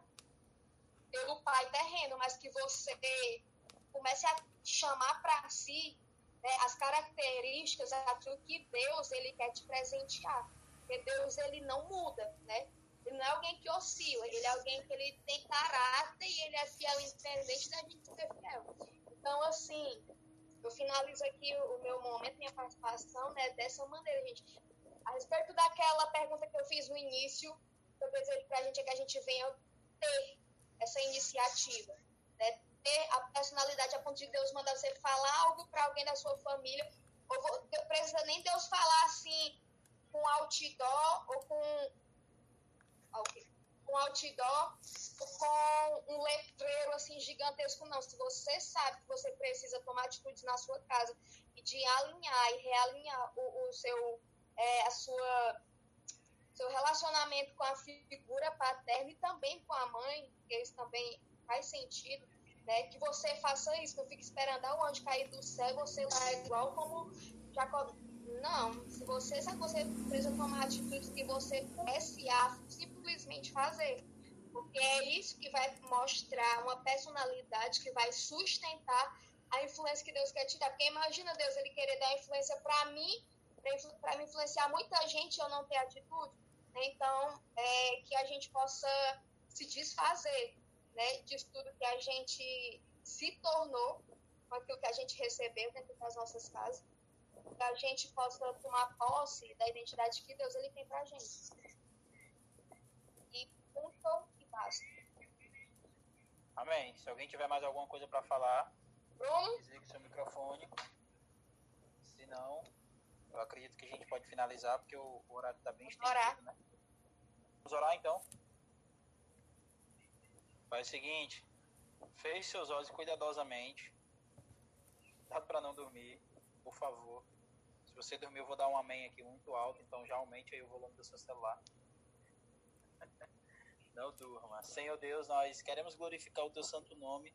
[1.10, 3.44] pelo pai terreno, mas que você
[3.92, 5.98] comece a chamar para si
[6.44, 10.50] né, as características, aquilo que Deus ele quer te presentear.
[10.82, 12.68] Porque Deus ele não muda, né?
[13.06, 16.56] Ele não é alguém que oscila, ele é alguém que ele tem caráter e ele
[16.58, 18.76] é fiel independente da gente ser fiel.
[19.12, 20.04] Então, assim,
[20.64, 24.44] eu finalizo aqui o meu momento, minha participação, né, dessa maneira, gente.
[25.06, 27.56] A respeito daquela pergunta que eu fiz no início,
[28.00, 29.56] eu desejo para a gente é que a gente venha
[30.00, 30.38] ter
[30.80, 31.94] essa iniciativa,
[32.40, 32.60] né?
[32.84, 36.36] ter a personalidade a ponto de Deus mandar você falar algo para alguém da sua
[36.40, 36.92] família,
[37.30, 39.60] ou precisa nem Deus falar assim
[40.12, 41.92] com outdoor ou com
[43.92, 44.78] com outdoor
[45.20, 48.02] ou com um letreiro assim gigantesco não.
[48.02, 51.16] Se você sabe que você precisa tomar atitudes na sua casa
[51.56, 54.22] e de alinhar e realinhar o, o seu
[54.56, 55.62] é, a sua
[56.54, 61.66] seu relacionamento com a figura paterna e também com a mãe, porque isso também faz
[61.66, 62.28] sentido,
[62.66, 62.84] né?
[62.84, 67.12] Que você faça isso, não fique esperando anjo cair do céu, você lá igual como
[67.54, 68.11] Jacob.
[68.42, 74.04] Não, se você que você precisa tomar atitudes que você conhece a simplesmente fazer.
[74.52, 79.06] Porque é isso que vai mostrar uma personalidade que vai sustentar
[79.52, 80.70] a influência que Deus quer te dar.
[80.70, 83.24] Porque imagina Deus ele querer dar influência para mim,
[84.02, 86.34] para me influenciar muita gente eu não ter atitude.
[86.76, 88.90] Então, é, que a gente possa
[89.50, 90.56] se desfazer
[90.96, 94.02] né, disso tudo que a gente se tornou,
[94.50, 96.84] com aquilo que a gente recebeu dentro das nossas casas,
[97.42, 101.52] que a gente possa tomar posse da identidade que Deus ele tem para a gente.
[103.34, 104.86] E ponto e basta.
[106.56, 106.96] Amém.
[106.96, 108.74] Se alguém tiver mais alguma coisa para falar,
[109.18, 109.58] Bruno?
[109.60, 110.68] desligue seu microfone.
[112.04, 112.64] Se não,
[113.32, 116.42] eu acredito que a gente pode finalizar, porque o, horário está bem estendido, orar.
[116.42, 116.56] né?
[117.64, 118.22] Vamos orar então?
[120.70, 121.46] Faz o seguinte,
[122.18, 123.94] feche seus olhos cuidadosamente.
[125.30, 126.20] Dá para não dormir,
[126.64, 127.24] por favor.
[127.92, 130.62] Se você dormir, eu vou dar um amém aqui muito alto, então já aumente aí
[130.62, 131.62] o volume do seu celular.
[133.94, 134.64] Não durma.
[134.64, 137.34] Senhor Deus, nós queremos glorificar o teu santo nome,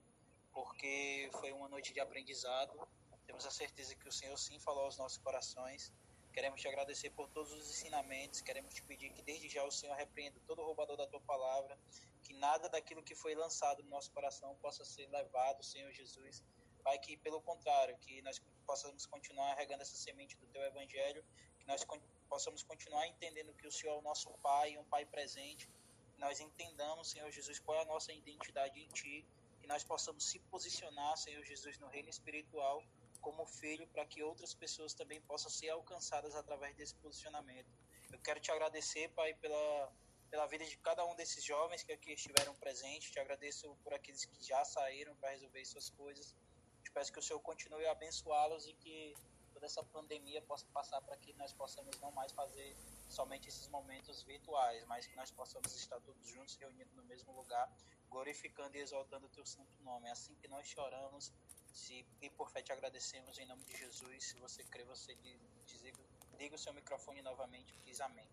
[0.53, 2.89] porque foi uma noite de aprendizado.
[3.27, 5.93] Temos a certeza que o Senhor sim falou aos nossos corações.
[6.33, 8.41] Queremos te agradecer por todos os ensinamentos.
[8.41, 11.79] Queremos te pedir que desde já o Senhor repreenda todo roubador da tua palavra.
[12.23, 16.43] Que nada daquilo que foi lançado no nosso coração possa ser levado, Senhor Jesus.
[16.83, 21.25] Pai, que pelo contrário, que nós possamos continuar regando essa semente do teu evangelho.
[21.59, 21.87] Que nós
[22.29, 25.69] possamos continuar entendendo que o Senhor é o nosso Pai, um Pai presente.
[26.13, 29.25] Que nós entendamos, Senhor Jesus, qual é a nossa identidade em Ti.
[29.61, 32.83] Que nós possamos se posicionar, Senhor Jesus, no reino espiritual
[33.27, 37.69] como filho para que outras pessoas também possam ser alcançadas através desse posicionamento.
[38.13, 39.93] Eu quero te agradecer, Pai, pela,
[40.31, 43.11] pela vida de cada um desses jovens que aqui estiveram presentes.
[43.11, 46.37] Te agradeço por aqueles que já saíram para resolver suas coisas.
[46.97, 49.15] Peço que o Senhor continue a abençoá-los e que
[49.53, 52.75] toda essa pandemia possa passar para que nós possamos não mais fazer
[53.11, 57.71] somente esses momentos virtuais, mas que nós possamos estar todos juntos, reunidos no mesmo lugar,
[58.09, 60.09] glorificando e exaltando o teu santo nome.
[60.09, 61.31] Assim que nós choramos
[61.71, 64.29] se, e por fé te agradecemos em nome de Jesus.
[64.29, 66.03] Se você crê, você diga,
[66.39, 68.26] diga o seu microfone novamente, diz amém.